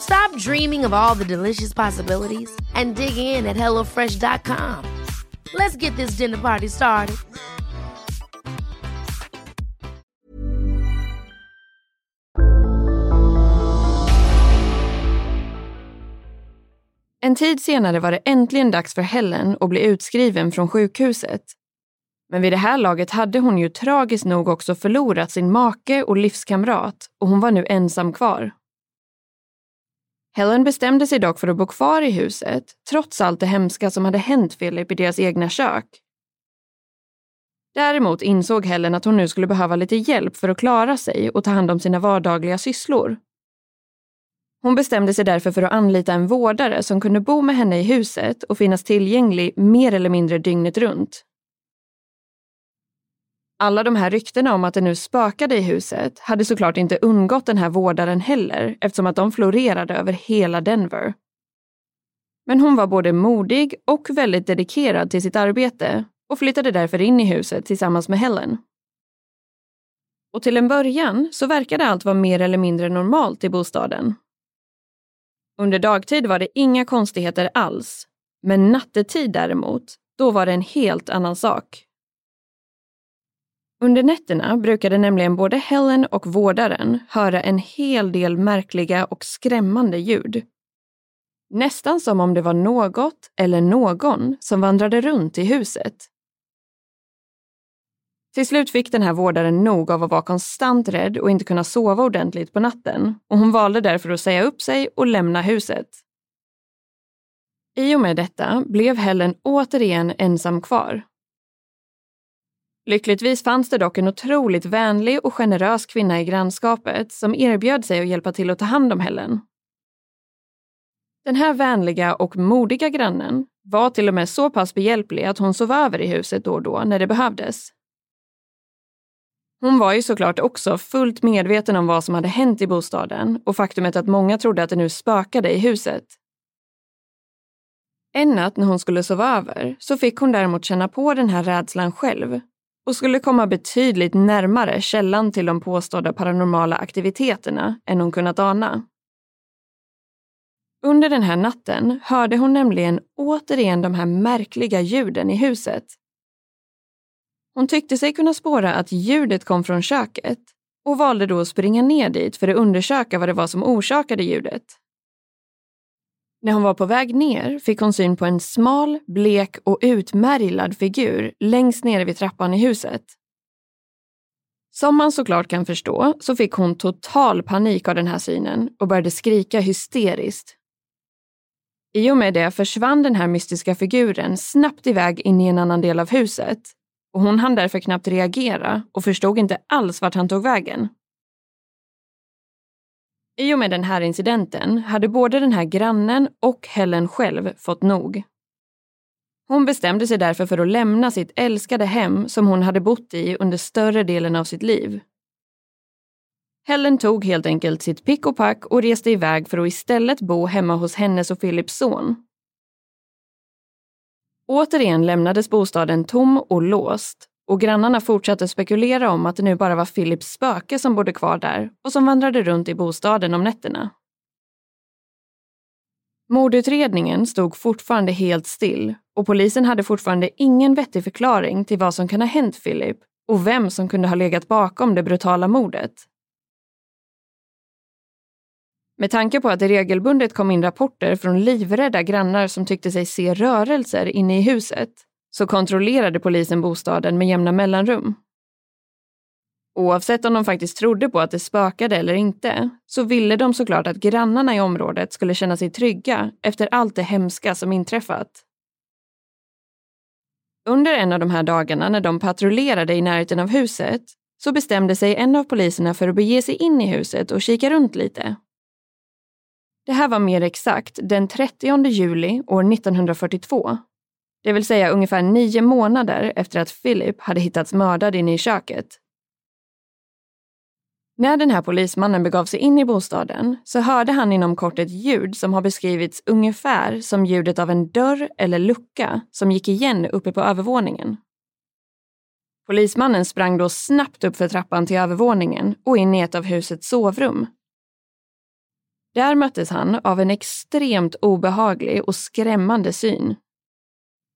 Stop 0.00 0.36
dreaming 0.36 0.86
of 0.86 0.92
all 0.92 1.14
the 1.14 1.24
delicious 1.24 1.74
possibilities 1.74 2.50
and 2.74 2.96
dig 2.96 3.16
in 3.16 3.46
at 3.46 3.56
HelloFresh.com. 3.56 4.84
Let's 5.54 5.76
get 5.76 5.96
this 5.96 6.10
dinner 6.10 6.38
party 6.38 6.68
started. 6.68 7.16
En 17.22 17.34
tid 17.34 17.62
senare 17.62 18.00
var 18.00 18.10
det 18.10 18.18
äntligen 18.24 18.70
dags 18.70 18.94
för 18.94 19.02
Helen 19.02 19.56
att 19.60 19.68
bli 19.68 19.80
utskriven 19.80 20.52
från 20.52 20.68
sjukhuset. 20.68 21.42
Men 22.32 22.42
vid 22.42 22.52
det 22.52 22.56
här 22.56 22.78
laget 22.78 23.10
hade 23.10 23.38
hon 23.38 23.58
ju 23.58 23.68
tragiskt 23.68 24.24
nog 24.24 24.48
också 24.48 24.74
förlorat 24.74 25.30
sin 25.30 25.52
make 25.52 26.02
och 26.02 26.16
livskamrat 26.16 27.06
och 27.20 27.28
hon 27.28 27.40
var 27.40 27.50
nu 27.50 27.66
ensam 27.68 28.12
kvar. 28.12 28.52
Helen 30.32 30.64
bestämde 30.64 31.06
sig 31.06 31.18
dock 31.18 31.38
för 31.38 31.48
att 31.48 31.56
bo 31.56 31.66
kvar 31.66 32.02
i 32.02 32.10
huset, 32.10 32.64
trots 32.90 33.20
allt 33.20 33.40
det 33.40 33.46
hemska 33.46 33.90
som 33.90 34.04
hade 34.04 34.18
hänt 34.18 34.58
Philip 34.58 34.92
i 34.92 34.94
deras 34.94 35.18
egna 35.18 35.48
kök. 35.48 35.86
Däremot 37.74 38.22
insåg 38.22 38.66
Helen 38.66 38.94
att 38.94 39.04
hon 39.04 39.16
nu 39.16 39.28
skulle 39.28 39.46
behöva 39.46 39.76
lite 39.76 39.96
hjälp 39.96 40.36
för 40.36 40.48
att 40.48 40.58
klara 40.58 40.96
sig 40.96 41.30
och 41.30 41.44
ta 41.44 41.50
hand 41.50 41.70
om 41.70 41.80
sina 41.80 41.98
vardagliga 41.98 42.58
sysslor. 42.58 43.16
Hon 44.62 44.74
bestämde 44.74 45.14
sig 45.14 45.24
därför 45.24 45.52
för 45.52 45.62
att 45.62 45.72
anlita 45.72 46.12
en 46.12 46.26
vårdare 46.26 46.82
som 46.82 47.00
kunde 47.00 47.20
bo 47.20 47.42
med 47.42 47.56
henne 47.56 47.80
i 47.80 47.82
huset 47.82 48.42
och 48.42 48.58
finnas 48.58 48.84
tillgänglig 48.84 49.58
mer 49.58 49.94
eller 49.94 50.10
mindre 50.10 50.38
dygnet 50.38 50.78
runt. 50.78 51.24
Alla 53.62 53.82
de 53.82 53.96
här 53.96 54.10
ryktena 54.10 54.54
om 54.54 54.64
att 54.64 54.74
det 54.74 54.80
nu 54.80 54.94
spökade 54.94 55.56
i 55.56 55.60
huset 55.60 56.18
hade 56.18 56.44
såklart 56.44 56.76
inte 56.76 56.98
undgått 57.02 57.46
den 57.46 57.58
här 57.58 57.70
vårdaren 57.70 58.20
heller 58.20 58.76
eftersom 58.80 59.06
att 59.06 59.16
de 59.16 59.32
florerade 59.32 59.94
över 59.94 60.12
hela 60.12 60.60
Denver. 60.60 61.14
Men 62.46 62.60
hon 62.60 62.76
var 62.76 62.86
både 62.86 63.12
modig 63.12 63.74
och 63.86 64.06
väldigt 64.10 64.46
dedikerad 64.46 65.10
till 65.10 65.22
sitt 65.22 65.36
arbete 65.36 66.04
och 66.28 66.38
flyttade 66.38 66.70
därför 66.70 67.00
in 67.00 67.20
i 67.20 67.24
huset 67.24 67.66
tillsammans 67.66 68.08
med 68.08 68.18
Helen. 68.18 68.58
Och 70.32 70.42
till 70.42 70.56
en 70.56 70.68
början 70.68 71.28
så 71.32 71.46
verkade 71.46 71.86
allt 71.86 72.04
vara 72.04 72.14
mer 72.14 72.40
eller 72.40 72.58
mindre 72.58 72.88
normalt 72.88 73.44
i 73.44 73.48
bostaden. 73.48 74.14
Under 75.60 75.78
dagtid 75.78 76.26
var 76.26 76.38
det 76.38 76.48
inga 76.54 76.84
konstigheter 76.84 77.50
alls, 77.54 78.06
men 78.42 78.72
nattetid 78.72 79.32
däremot, 79.32 79.94
då 80.18 80.30
var 80.30 80.46
det 80.46 80.52
en 80.52 80.62
helt 80.62 81.10
annan 81.10 81.36
sak. 81.36 81.86
Under 83.84 84.02
nätterna 84.02 84.56
brukade 84.56 84.98
nämligen 84.98 85.36
både 85.36 85.56
Helen 85.56 86.06
och 86.06 86.26
vårdaren 86.26 86.98
höra 87.08 87.40
en 87.40 87.58
hel 87.58 88.12
del 88.12 88.36
märkliga 88.36 89.04
och 89.04 89.24
skrämmande 89.24 89.98
ljud. 89.98 90.46
Nästan 91.50 92.00
som 92.00 92.20
om 92.20 92.34
det 92.34 92.42
var 92.42 92.54
något 92.54 93.30
eller 93.36 93.60
någon 93.60 94.36
som 94.40 94.60
vandrade 94.60 95.00
runt 95.00 95.38
i 95.38 95.44
huset. 95.44 95.94
Till 98.34 98.46
slut 98.46 98.70
fick 98.70 98.92
den 98.92 99.02
här 99.02 99.12
vårdaren 99.12 99.64
nog 99.64 99.90
av 99.90 100.02
att 100.02 100.10
vara 100.10 100.22
konstant 100.22 100.88
rädd 100.88 101.18
och 101.18 101.30
inte 101.30 101.44
kunna 101.44 101.64
sova 101.64 102.02
ordentligt 102.02 102.52
på 102.52 102.60
natten 102.60 103.14
och 103.28 103.38
hon 103.38 103.52
valde 103.52 103.80
därför 103.80 104.10
att 104.10 104.20
säga 104.20 104.42
upp 104.42 104.62
sig 104.62 104.88
och 104.96 105.06
lämna 105.06 105.42
huset. 105.42 105.88
I 107.76 107.94
och 107.94 108.00
med 108.00 108.16
detta 108.16 108.62
blev 108.66 108.96
Helen 108.96 109.34
återigen 109.42 110.12
ensam 110.18 110.62
kvar. 110.62 111.02
Lyckligtvis 112.86 113.42
fanns 113.42 113.70
det 113.70 113.78
dock 113.78 113.98
en 113.98 114.08
otroligt 114.08 114.64
vänlig 114.64 115.24
och 115.24 115.34
generös 115.34 115.86
kvinna 115.86 116.20
i 116.20 116.24
grannskapet 116.24 117.12
som 117.12 117.34
erbjöd 117.34 117.84
sig 117.84 118.00
att 118.00 118.08
hjälpa 118.08 118.32
till 118.32 118.50
att 118.50 118.58
ta 118.58 118.64
hand 118.64 118.92
om 118.92 119.00
Helen. 119.00 119.40
Den 121.24 121.36
här 121.36 121.54
vänliga 121.54 122.14
och 122.14 122.36
modiga 122.36 122.88
grannen 122.88 123.46
var 123.62 123.90
till 123.90 124.08
och 124.08 124.14
med 124.14 124.28
så 124.28 124.50
pass 124.50 124.74
behjälplig 124.74 125.24
att 125.24 125.38
hon 125.38 125.54
sov 125.54 125.72
över 125.72 126.00
i 126.00 126.06
huset 126.06 126.44
då 126.44 126.52
och 126.52 126.62
då 126.62 126.82
när 126.86 126.98
det 126.98 127.06
behövdes. 127.06 127.68
Hon 129.60 129.78
var 129.78 129.92
ju 129.92 130.02
såklart 130.02 130.38
också 130.38 130.78
fullt 130.78 131.22
medveten 131.22 131.76
om 131.76 131.86
vad 131.86 132.04
som 132.04 132.14
hade 132.14 132.28
hänt 132.28 132.62
i 132.62 132.66
bostaden 132.66 133.42
och 133.46 133.56
faktumet 133.56 133.96
att 133.96 134.06
många 134.06 134.38
trodde 134.38 134.62
att 134.62 134.70
det 134.70 134.76
nu 134.76 134.88
spökade 134.88 135.50
i 135.50 135.58
huset. 135.58 136.04
En 138.12 138.30
natt 138.30 138.56
när 138.56 138.66
hon 138.66 138.78
skulle 138.78 139.02
sova 139.02 139.36
över 139.36 139.76
så 139.78 139.96
fick 139.96 140.16
hon 140.16 140.32
däremot 140.32 140.64
känna 140.64 140.88
på 140.88 141.14
den 141.14 141.28
här 141.28 141.42
rädslan 141.42 141.92
själv 141.92 142.40
och 142.86 142.96
skulle 142.96 143.18
komma 143.18 143.46
betydligt 143.46 144.14
närmare 144.14 144.80
källan 144.80 145.32
till 145.32 145.46
de 145.46 145.60
påstådda 145.60 146.12
paranormala 146.12 146.76
aktiviteterna 146.76 147.80
än 147.86 148.00
hon 148.00 148.12
kunnat 148.12 148.38
ana. 148.38 148.82
Under 150.86 151.08
den 151.08 151.22
här 151.22 151.36
natten 151.36 152.00
hörde 152.02 152.36
hon 152.36 152.52
nämligen 152.52 153.00
återigen 153.16 153.82
de 153.82 153.94
här 153.94 154.06
märkliga 154.06 154.80
ljuden 154.80 155.30
i 155.30 155.36
huset. 155.36 155.84
Hon 157.54 157.68
tyckte 157.68 157.98
sig 157.98 158.12
kunna 158.12 158.34
spåra 158.34 158.74
att 158.74 158.92
ljudet 158.92 159.44
kom 159.44 159.64
från 159.64 159.82
köket 159.82 160.38
och 160.84 160.98
valde 160.98 161.26
då 161.26 161.40
att 161.40 161.48
springa 161.48 161.82
ner 161.82 162.10
dit 162.10 162.36
för 162.36 162.48
att 162.48 162.56
undersöka 162.56 163.18
vad 163.18 163.28
det 163.28 163.32
var 163.32 163.46
som 163.46 163.62
orsakade 163.62 164.22
ljudet. 164.22 164.79
När 166.42 166.52
hon 166.52 166.62
var 166.62 166.74
på 166.74 166.86
väg 166.86 167.14
ner 167.14 167.58
fick 167.58 167.80
hon 167.80 167.92
syn 167.92 168.16
på 168.16 168.26
en 168.26 168.40
smal, 168.40 168.98
blek 169.06 169.56
och 169.64 169.78
utmärglad 169.82 170.76
figur 170.76 171.32
längst 171.40 171.84
nere 171.84 172.04
vid 172.04 172.16
trappan 172.16 172.54
i 172.54 172.66
huset. 172.66 173.02
Som 174.70 174.96
man 174.96 175.12
såklart 175.12 175.48
kan 175.48 175.66
förstå 175.66 176.14
så 176.20 176.36
fick 176.36 176.52
hon 176.52 176.78
total 176.78 177.42
panik 177.42 177.88
av 177.88 177.94
den 177.94 178.06
här 178.06 178.18
synen 178.18 178.70
och 178.80 178.88
började 178.88 179.10
skrika 179.10 179.60
hysteriskt. 179.60 180.56
I 181.92 182.10
och 182.10 182.16
med 182.16 182.34
det 182.34 182.50
försvann 182.50 183.02
den 183.02 183.14
här 183.14 183.26
mystiska 183.26 183.74
figuren 183.74 184.36
snabbt 184.36 184.86
iväg 184.86 185.20
in 185.20 185.40
i 185.40 185.46
en 185.46 185.58
annan 185.58 185.80
del 185.80 186.00
av 186.00 186.10
huset 186.10 186.60
och 187.12 187.20
hon 187.20 187.38
hann 187.38 187.54
därför 187.54 187.80
knappt 187.80 188.08
reagera 188.08 188.82
och 188.92 189.04
förstod 189.04 189.38
inte 189.38 189.58
alls 189.66 190.00
vart 190.00 190.14
han 190.14 190.28
tog 190.28 190.42
vägen. 190.42 190.88
I 193.40 193.54
och 193.54 193.58
med 193.58 193.70
den 193.70 193.84
här 193.84 194.00
incidenten 194.00 194.78
hade 194.78 195.08
både 195.08 195.40
den 195.40 195.52
här 195.52 195.64
grannen 195.64 196.28
och 196.40 196.68
Helen 196.68 197.08
själv 197.08 197.56
fått 197.56 197.82
nog. 197.82 198.22
Hon 199.48 199.64
bestämde 199.64 200.06
sig 200.06 200.18
därför 200.18 200.46
för 200.46 200.58
att 200.58 200.68
lämna 200.68 201.10
sitt 201.10 201.32
älskade 201.36 201.84
hem 201.84 202.28
som 202.28 202.46
hon 202.46 202.62
hade 202.62 202.80
bott 202.80 203.14
i 203.14 203.36
under 203.40 203.56
större 203.56 204.02
delen 204.02 204.36
av 204.36 204.44
sitt 204.44 204.62
liv. 204.62 205.00
Helen 206.66 206.98
tog 206.98 207.24
helt 207.24 207.46
enkelt 207.46 207.82
sitt 207.82 208.04
pick 208.04 208.26
och 208.26 208.36
pack 208.36 208.66
och 208.66 208.82
reste 208.82 209.10
iväg 209.10 209.48
för 209.48 209.58
att 209.58 209.68
istället 209.68 210.20
bo 210.20 210.46
hemma 210.46 210.74
hos 210.74 210.94
hennes 210.94 211.30
och 211.30 211.40
Philips 211.40 211.76
son. 211.76 212.16
Återigen 214.48 215.06
lämnades 215.06 215.50
bostaden 215.50 216.04
tom 216.04 216.38
och 216.38 216.62
låst 216.62 217.28
och 217.50 217.60
grannarna 217.60 218.00
fortsatte 218.00 218.48
spekulera 218.48 219.10
om 219.10 219.26
att 219.26 219.36
det 219.36 219.42
nu 219.42 219.54
bara 219.54 219.74
var 219.74 219.84
Philips 219.84 220.32
spöke 220.32 220.78
som 220.78 220.94
bodde 220.94 221.12
kvar 221.12 221.38
där 221.38 221.70
och 221.84 221.92
som 221.92 222.06
vandrade 222.06 222.42
runt 222.42 222.68
i 222.68 222.74
bostaden 222.74 223.34
om 223.34 223.44
nätterna. 223.44 223.90
Mordutredningen 226.28 227.26
stod 227.26 227.56
fortfarande 227.56 228.12
helt 228.12 228.46
still 228.46 228.94
och 229.16 229.26
polisen 229.26 229.64
hade 229.64 229.82
fortfarande 229.82 230.30
ingen 230.36 230.74
vettig 230.74 231.04
förklaring 231.04 231.64
till 231.64 231.78
vad 231.78 231.94
som 231.94 232.08
kunde 232.08 232.26
ha 232.26 232.30
hänt 232.30 232.62
Philip 232.62 232.98
och 233.28 233.46
vem 233.46 233.70
som 233.70 233.88
kunde 233.88 234.08
ha 234.08 234.14
legat 234.14 234.48
bakom 234.48 234.94
det 234.94 235.02
brutala 235.02 235.48
mordet. 235.48 235.92
Med 238.98 239.10
tanke 239.10 239.40
på 239.40 239.48
att 239.48 239.58
det 239.58 239.68
regelbundet 239.68 240.34
kom 240.34 240.50
in 240.50 240.62
rapporter 240.62 241.16
från 241.16 241.40
livrädda 241.40 242.02
grannar 242.02 242.46
som 242.46 242.66
tyckte 242.66 242.90
sig 242.90 243.06
se 243.06 243.34
rörelser 243.34 244.06
inne 244.06 244.38
i 244.38 244.42
huset 244.42 244.90
så 245.30 245.46
kontrollerade 245.46 246.20
polisen 246.20 246.60
bostaden 246.60 247.18
med 247.18 247.28
jämna 247.28 247.52
mellanrum. 247.52 248.14
Oavsett 249.74 250.24
om 250.24 250.34
de 250.34 250.44
faktiskt 250.44 250.76
trodde 250.76 251.08
på 251.08 251.20
att 251.20 251.30
det 251.30 251.38
spökade 251.38 251.96
eller 251.96 252.14
inte 252.14 252.70
så 252.86 253.02
ville 253.02 253.36
de 253.36 253.54
såklart 253.54 253.86
att 253.86 253.96
grannarna 253.96 254.56
i 254.56 254.60
området 254.60 255.12
skulle 255.12 255.34
känna 255.34 255.56
sig 255.56 255.70
trygga 255.70 256.30
efter 256.42 256.68
allt 256.70 256.96
det 256.96 257.02
hemska 257.02 257.54
som 257.54 257.72
inträffat. 257.72 258.44
Under 260.68 260.94
en 260.94 261.12
av 261.12 261.20
de 261.20 261.30
här 261.30 261.42
dagarna 261.42 261.88
när 261.88 262.00
de 262.00 262.18
patrullerade 262.18 262.94
i 262.94 263.02
närheten 263.02 263.38
av 263.38 263.48
huset 263.48 264.02
så 264.42 264.52
bestämde 264.52 264.96
sig 264.96 265.16
en 265.16 265.36
av 265.36 265.44
poliserna 265.44 265.94
för 265.94 266.08
att 266.08 266.14
bege 266.14 266.42
sig 266.42 266.54
in 266.54 266.80
i 266.80 266.86
huset 266.86 267.30
och 267.30 267.42
kika 267.42 267.70
runt 267.70 267.94
lite. 267.94 268.36
Det 269.86 269.92
här 269.92 270.08
var 270.08 270.18
mer 270.18 270.40
exakt 270.40 270.98
den 271.02 271.28
30 271.28 271.86
juli 271.86 272.42
år 272.46 272.72
1942. 272.72 273.78
Det 274.42 274.52
vill 274.52 274.64
säga 274.64 274.90
ungefär 274.90 275.22
nio 275.22 275.62
månader 275.62 276.32
efter 276.36 276.60
att 276.60 276.82
Philip 276.82 277.20
hade 277.20 277.40
hittats 277.40 277.72
mördad 277.72 278.14
inne 278.14 278.34
i 278.34 278.38
köket. 278.38 278.86
När 281.16 281.36
den 281.36 281.50
här 281.50 281.62
polismannen 281.62 282.22
begav 282.22 282.44
sig 282.44 282.60
in 282.60 282.78
i 282.78 282.84
bostaden 282.84 283.56
så 283.64 283.80
hörde 283.80 284.12
han 284.12 284.32
inom 284.32 284.56
kort 284.56 284.78
ett 284.78 284.90
ljud 284.90 285.36
som 285.36 285.54
har 285.54 285.62
beskrivits 285.62 286.22
ungefär 286.26 287.00
som 287.00 287.26
ljudet 287.26 287.58
av 287.58 287.70
en 287.70 287.90
dörr 287.90 288.28
eller 288.38 288.58
lucka 288.58 289.20
som 289.30 289.52
gick 289.52 289.68
igen 289.68 290.06
uppe 290.06 290.32
på 290.32 290.40
övervåningen. 290.40 291.16
Polismannen 292.66 293.24
sprang 293.24 293.58
då 293.58 293.68
snabbt 293.68 294.24
upp 294.24 294.36
för 294.36 294.48
trappan 294.48 294.86
till 294.86 294.96
övervåningen 294.96 295.74
och 295.84 295.96
in 295.96 296.14
i 296.14 296.20
ett 296.20 296.34
av 296.34 296.44
husets 296.44 296.88
sovrum. 296.88 297.46
Där 299.14 299.34
möttes 299.34 299.70
han 299.70 299.94
av 300.04 300.20
en 300.20 300.30
extremt 300.30 301.14
obehaglig 301.14 302.04
och 302.04 302.14
skrämmande 302.14 302.92
syn. 302.92 303.36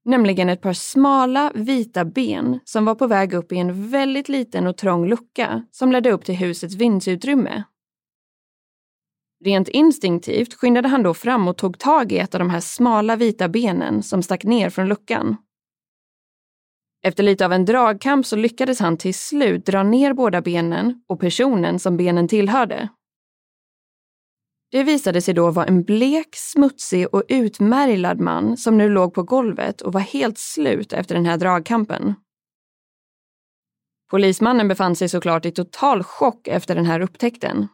Nämligen 0.04 0.48
ett 0.48 0.60
par 0.60 0.72
smala 0.72 1.52
vita 1.54 2.04
ben 2.04 2.60
som 2.64 2.84
var 2.84 2.94
på 2.94 3.06
väg 3.06 3.34
upp 3.34 3.52
i 3.52 3.58
en 3.58 3.88
väldigt 3.88 4.28
liten 4.28 4.66
och 4.66 4.76
trång 4.76 5.08
lucka 5.08 5.66
som 5.70 5.92
ledde 5.92 6.10
upp 6.10 6.24
till 6.24 6.36
husets 6.36 6.74
vindsutrymme. 6.74 7.64
Rent 9.44 9.68
instinktivt 9.68 10.54
skyndade 10.54 10.88
han 10.88 11.02
då 11.02 11.14
fram 11.14 11.48
och 11.48 11.56
tog 11.56 11.78
tag 11.78 12.12
i 12.12 12.18
ett 12.18 12.34
av 12.34 12.38
de 12.38 12.50
här 12.50 12.60
smala 12.60 13.16
vita 13.16 13.48
benen 13.48 14.02
som 14.02 14.22
stack 14.22 14.44
ner 14.44 14.70
från 14.70 14.88
luckan. 14.88 15.36
Efter 17.02 17.22
lite 17.22 17.44
av 17.44 17.52
en 17.52 17.64
dragkamp 17.64 18.26
så 18.26 18.36
lyckades 18.36 18.80
han 18.80 18.96
till 18.96 19.14
slut 19.14 19.66
dra 19.66 19.82
ner 19.82 20.12
båda 20.12 20.40
benen 20.40 21.02
och 21.08 21.20
personen 21.20 21.78
som 21.78 21.96
benen 21.96 22.28
tillhörde. 22.28 22.88
Det 24.74 24.82
visade 24.82 25.20
sig 25.20 25.34
då 25.34 25.50
vara 25.50 25.66
en 25.66 25.82
blek, 25.82 26.28
smutsig 26.32 27.14
och 27.14 27.22
utmärglad 27.28 28.20
man 28.20 28.56
som 28.56 28.78
nu 28.78 28.88
låg 28.88 29.14
på 29.14 29.22
golvet 29.22 29.80
och 29.80 29.92
var 29.92 30.00
helt 30.00 30.38
slut 30.38 30.92
efter 30.92 31.14
den 31.14 31.26
här 31.26 31.36
dragkampen. 31.36 32.14
Polismannen 34.10 34.68
befann 34.68 34.96
sig 34.96 35.08
såklart 35.08 35.44
i 35.46 35.50
total 35.50 36.02
chock 36.02 36.48
efter 36.48 36.74
den 36.74 36.86
här 36.86 37.00
upptäckten. 37.00 37.68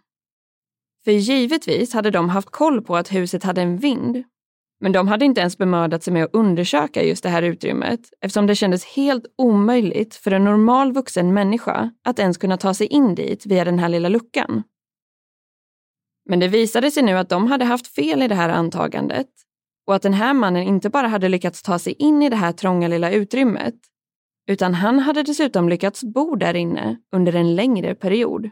För 1.05 1.11
givetvis 1.11 1.95
hade 1.95 2.11
de 2.11 2.29
haft 2.29 2.51
koll 2.51 2.83
på 2.83 2.97
att 2.97 3.13
huset 3.13 3.45
hade 3.45 3.63
en 3.63 3.79
vind. 3.79 4.25
Men 4.81 4.93
de 4.93 5.09
hade 5.09 5.25
inte 5.25 5.41
ens 5.41 5.59
bemödat 5.59 6.03
sig 6.03 6.13
med 6.13 6.25
att 6.25 6.35
undersöka 6.35 7.05
just 7.05 7.23
det 7.23 7.29
här 7.29 7.43
utrymmet 7.43 8.01
eftersom 8.21 8.47
det 8.47 8.55
kändes 8.55 8.85
helt 8.85 9.25
omöjligt 9.39 10.15
för 10.15 10.31
en 10.31 10.45
normal 10.45 10.93
vuxen 10.93 11.35
människa 11.35 11.91
att 12.05 12.19
ens 12.19 12.39
kunna 12.39 12.57
ta 12.57 12.75
sig 12.75 12.87
in 12.87 13.15
dit 13.15 13.47
via 13.47 13.65
den 13.65 13.79
här 13.79 13.89
lilla 13.89 14.09
luckan. 14.09 14.63
Men 16.31 16.41
det 16.41 16.49
visade 16.49 16.91
sig 16.91 17.03
nu 17.03 17.19
att 17.19 17.29
de 17.29 17.47
hade 17.47 17.65
haft 17.65 17.87
fel 17.87 18.23
i 18.23 18.29
det 18.29 18.35
här 18.35 18.49
antagandet 18.49 19.27
och 19.87 19.95
att 19.95 20.03
den 20.03 20.15
här 20.15 20.35
mannen 20.35 20.63
inte 20.63 20.91
bara 20.91 21.07
hade 21.09 21.29
lyckats 21.29 21.63
ta 21.63 21.79
sig 21.79 21.93
in 21.93 22.23
i 22.23 22.29
det 22.29 22.37
här 22.37 22.53
trånga 22.53 22.89
lilla 22.89 23.11
utrymmet, 23.11 23.75
utan 24.47 24.75
han 24.75 24.99
hade 24.99 25.23
dessutom 25.23 25.69
lyckats 25.69 26.05
bo 26.05 26.37
där 26.37 26.57
inne 26.57 26.97
under 27.13 27.35
en 27.35 27.55
längre 27.55 27.95
period. 27.95 28.51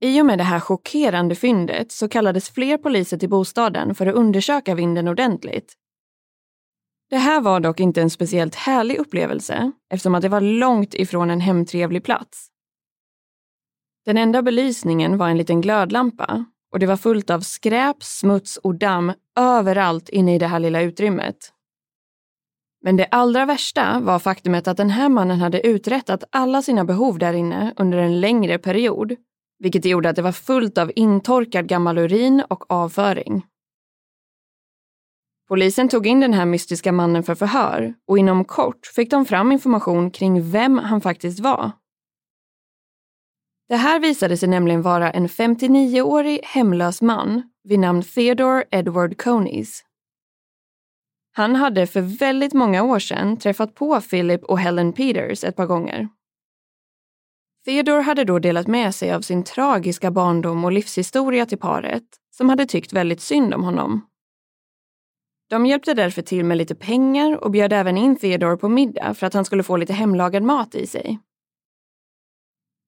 I 0.00 0.20
och 0.20 0.26
med 0.26 0.38
det 0.38 0.44
här 0.44 0.60
chockerande 0.60 1.34
fyndet 1.34 1.92
så 1.92 2.08
kallades 2.08 2.50
fler 2.50 2.78
poliser 2.78 3.18
till 3.18 3.30
bostaden 3.30 3.94
för 3.94 4.06
att 4.06 4.14
undersöka 4.14 4.74
vinden 4.74 5.08
ordentligt. 5.08 5.74
Det 7.10 7.18
här 7.18 7.40
var 7.40 7.60
dock 7.60 7.80
inte 7.80 8.02
en 8.02 8.10
speciellt 8.10 8.54
härlig 8.54 8.98
upplevelse 8.98 9.72
eftersom 9.90 10.14
att 10.14 10.22
det 10.22 10.28
var 10.28 10.40
långt 10.40 10.94
ifrån 10.94 11.30
en 11.30 11.40
hemtrevlig 11.40 12.04
plats. 12.04 12.50
Den 14.08 14.16
enda 14.16 14.42
belysningen 14.42 15.18
var 15.18 15.28
en 15.28 15.38
liten 15.38 15.60
glödlampa 15.60 16.44
och 16.72 16.78
det 16.78 16.86
var 16.86 16.96
fullt 16.96 17.30
av 17.30 17.40
skräp, 17.40 18.02
smuts 18.02 18.56
och 18.56 18.74
damm 18.74 19.12
överallt 19.38 20.08
inne 20.08 20.34
i 20.34 20.38
det 20.38 20.46
här 20.46 20.58
lilla 20.58 20.80
utrymmet. 20.80 21.36
Men 22.82 22.96
det 22.96 23.08
allra 23.10 23.46
värsta 23.46 24.00
var 24.00 24.18
faktumet 24.18 24.68
att 24.68 24.76
den 24.76 24.90
här 24.90 25.08
mannen 25.08 25.40
hade 25.40 25.66
uträttat 25.66 26.24
alla 26.30 26.62
sina 26.62 26.84
behov 26.84 27.18
där 27.18 27.32
inne 27.32 27.74
under 27.76 27.98
en 27.98 28.20
längre 28.20 28.58
period, 28.58 29.16
vilket 29.58 29.84
gjorde 29.84 30.10
att 30.10 30.16
det 30.16 30.22
var 30.22 30.32
fullt 30.32 30.78
av 30.78 30.92
intorkad 30.96 31.68
gammal 31.68 31.98
urin 31.98 32.42
och 32.48 32.70
avföring. 32.70 33.46
Polisen 35.48 35.88
tog 35.88 36.06
in 36.06 36.20
den 36.20 36.34
här 36.34 36.46
mystiska 36.46 36.92
mannen 36.92 37.22
för 37.22 37.34
förhör 37.34 37.94
och 38.06 38.18
inom 38.18 38.44
kort 38.44 38.86
fick 38.86 39.10
de 39.10 39.24
fram 39.24 39.52
information 39.52 40.10
kring 40.10 40.50
vem 40.50 40.78
han 40.78 41.00
faktiskt 41.00 41.40
var 41.40 41.72
det 43.68 43.76
här 43.76 44.00
visade 44.00 44.36
sig 44.36 44.48
nämligen 44.48 44.82
vara 44.82 45.10
en 45.10 45.28
59-årig 45.28 46.40
hemlös 46.44 47.02
man 47.02 47.42
vid 47.64 47.78
namn 47.78 48.02
Theodore 48.02 48.64
Edward 48.70 49.18
Coneys. 49.22 49.84
Han 51.32 51.56
hade 51.56 51.86
för 51.86 52.00
väldigt 52.00 52.52
många 52.52 52.82
år 52.82 52.98
sedan 52.98 53.36
träffat 53.36 53.74
på 53.74 54.00
Philip 54.00 54.44
och 54.44 54.58
Helen 54.58 54.92
Peters 54.92 55.44
ett 55.44 55.56
par 55.56 55.66
gånger. 55.66 56.08
Theodore 57.64 58.02
hade 58.02 58.24
då 58.24 58.38
delat 58.38 58.66
med 58.66 58.94
sig 58.94 59.12
av 59.12 59.20
sin 59.20 59.44
tragiska 59.44 60.10
barndom 60.10 60.64
och 60.64 60.72
livshistoria 60.72 61.46
till 61.46 61.58
paret, 61.58 62.04
som 62.30 62.48
hade 62.48 62.66
tyckt 62.66 62.92
väldigt 62.92 63.20
synd 63.20 63.54
om 63.54 63.64
honom. 63.64 64.06
De 65.50 65.66
hjälpte 65.66 65.94
därför 65.94 66.22
till 66.22 66.44
med 66.44 66.58
lite 66.58 66.74
pengar 66.74 67.44
och 67.44 67.50
bjöd 67.50 67.72
även 67.72 67.96
in 67.96 68.16
Theodore 68.16 68.56
på 68.56 68.68
middag 68.68 69.14
för 69.14 69.26
att 69.26 69.34
han 69.34 69.44
skulle 69.44 69.62
få 69.62 69.76
lite 69.76 69.92
hemlagad 69.92 70.42
mat 70.42 70.74
i 70.74 70.86
sig. 70.86 71.18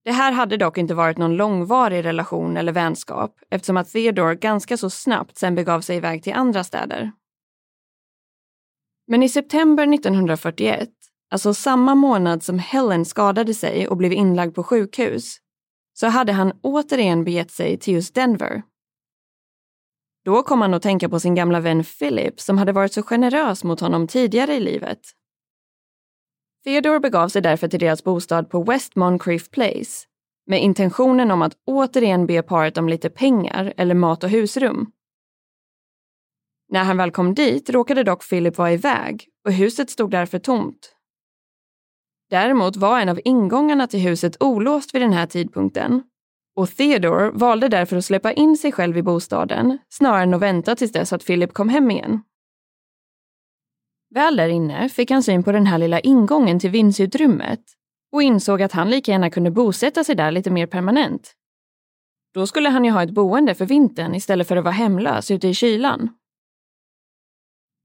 Det 0.05 0.13
här 0.13 0.33
hade 0.33 0.57
dock 0.57 0.79
inte 0.79 0.95
varit 0.95 1.19
någon 1.19 1.37
långvarig 1.37 2.05
relation 2.05 2.57
eller 2.57 2.73
vänskap 2.73 3.35
eftersom 3.51 3.77
att 3.77 3.93
Theodore 3.93 4.35
ganska 4.35 4.77
så 4.77 4.91
snabbt 4.91 5.39
sen 5.39 5.55
begav 5.55 5.81
sig 5.81 5.97
iväg 5.97 6.23
till 6.23 6.33
andra 6.33 6.65
städer. 6.65 7.13
Men 9.07 9.23
i 9.23 9.29
september 9.29 9.95
1941, 9.95 10.89
alltså 11.31 11.55
samma 11.55 11.95
månad 11.95 12.43
som 12.43 12.59
Helen 12.59 13.05
skadade 13.05 13.55
sig 13.55 13.89
och 13.89 13.97
blev 13.97 14.13
inlagd 14.13 14.55
på 14.55 14.63
sjukhus, 14.63 15.37
så 15.93 16.07
hade 16.07 16.33
han 16.33 16.53
återigen 16.63 17.25
begett 17.25 17.51
sig 17.51 17.79
till 17.79 17.95
just 17.95 18.15
Denver. 18.15 18.63
Då 20.25 20.43
kom 20.43 20.61
han 20.61 20.75
att 20.75 20.83
tänka 20.83 21.09
på 21.09 21.21
sin 21.21 21.35
gamla 21.35 21.61
vän 21.61 21.85
Philip 21.85 22.41
som 22.41 22.59
hade 22.59 22.73
varit 22.73 22.93
så 22.93 23.03
generös 23.03 23.65
mot 23.65 23.81
honom 23.81 24.07
tidigare 24.07 24.55
i 24.55 24.61
livet 24.61 25.01
Theodore 26.65 27.01
begav 27.01 27.29
sig 27.29 27.43
därför 27.43 27.69
till 27.69 27.81
deras 27.81 28.05
bostad 28.05 28.51
på 28.51 28.63
West 28.63 28.97
Moncrief 28.97 29.51
Place 29.51 30.07
med 30.47 30.63
intentionen 30.63 31.31
om 31.31 31.43
att 31.43 31.57
återigen 31.67 32.27
be 32.27 32.43
paret 32.43 32.79
om 32.79 32.89
lite 32.89 33.11
pengar 33.11 33.75
eller 33.77 33.95
mat 33.95 34.25
och 34.25 34.31
husrum. 34.31 34.93
När 36.69 36.85
han 36.85 36.97
väl 36.97 37.11
kom 37.11 37.35
dit 37.35 37.71
råkade 37.71 38.03
dock 38.03 38.29
Philip 38.29 38.59
vara 38.59 38.73
iväg 38.73 39.29
och 39.45 39.53
huset 39.53 39.91
stod 39.91 40.11
därför 40.11 40.39
tomt. 40.39 40.97
Däremot 42.31 42.77
var 42.77 43.01
en 43.01 43.09
av 43.09 43.21
ingångarna 43.25 43.87
till 43.87 44.01
huset 44.01 44.43
olåst 44.43 44.95
vid 44.95 45.03
den 45.03 45.13
här 45.13 45.27
tidpunkten 45.27 46.03
och 46.57 46.71
Theodore 46.71 47.31
valde 47.31 47.69
därför 47.69 47.97
att 47.97 48.05
släppa 48.05 48.33
in 48.33 48.57
sig 48.57 48.73
själv 48.73 48.99
i 48.99 49.03
bostaden 49.03 49.79
snarare 49.89 50.23
än 50.23 50.35
att 50.35 50.43
vänta 50.43 50.77
tills 50.77 50.93
dess 50.93 51.13
att 51.13 51.27
Philip 51.27 51.53
kom 51.53 51.69
hem 51.69 51.91
igen. 51.91 52.23
Väl 54.15 54.37
där 54.37 54.49
inne 54.49 54.89
fick 54.89 55.11
han 55.11 55.23
syn 55.23 55.43
på 55.43 55.53
den 55.53 55.67
här 55.67 55.79
lilla 55.79 56.01
ingången 56.01 56.59
till 56.59 56.71
vindsutrymmet 56.71 57.61
och 58.13 58.23
insåg 58.23 58.63
att 58.63 58.73
han 58.73 58.91
lika 58.91 59.13
gärna 59.13 59.31
kunde 59.31 59.51
bosätta 59.51 60.05
sig 60.05 60.15
där 60.15 60.31
lite 60.31 60.51
mer 60.51 60.67
permanent. 60.67 61.33
Då 62.35 62.47
skulle 62.47 62.69
han 62.69 62.85
ju 62.85 62.91
ha 62.91 63.03
ett 63.03 63.11
boende 63.11 63.55
för 63.55 63.67
vintern 63.67 64.15
istället 64.15 64.49
för 64.49 64.57
att 64.57 64.65
vara 64.65 64.75
hemlös 64.75 65.31
ute 65.31 65.49
i 65.49 65.55
kylan. 65.55 66.09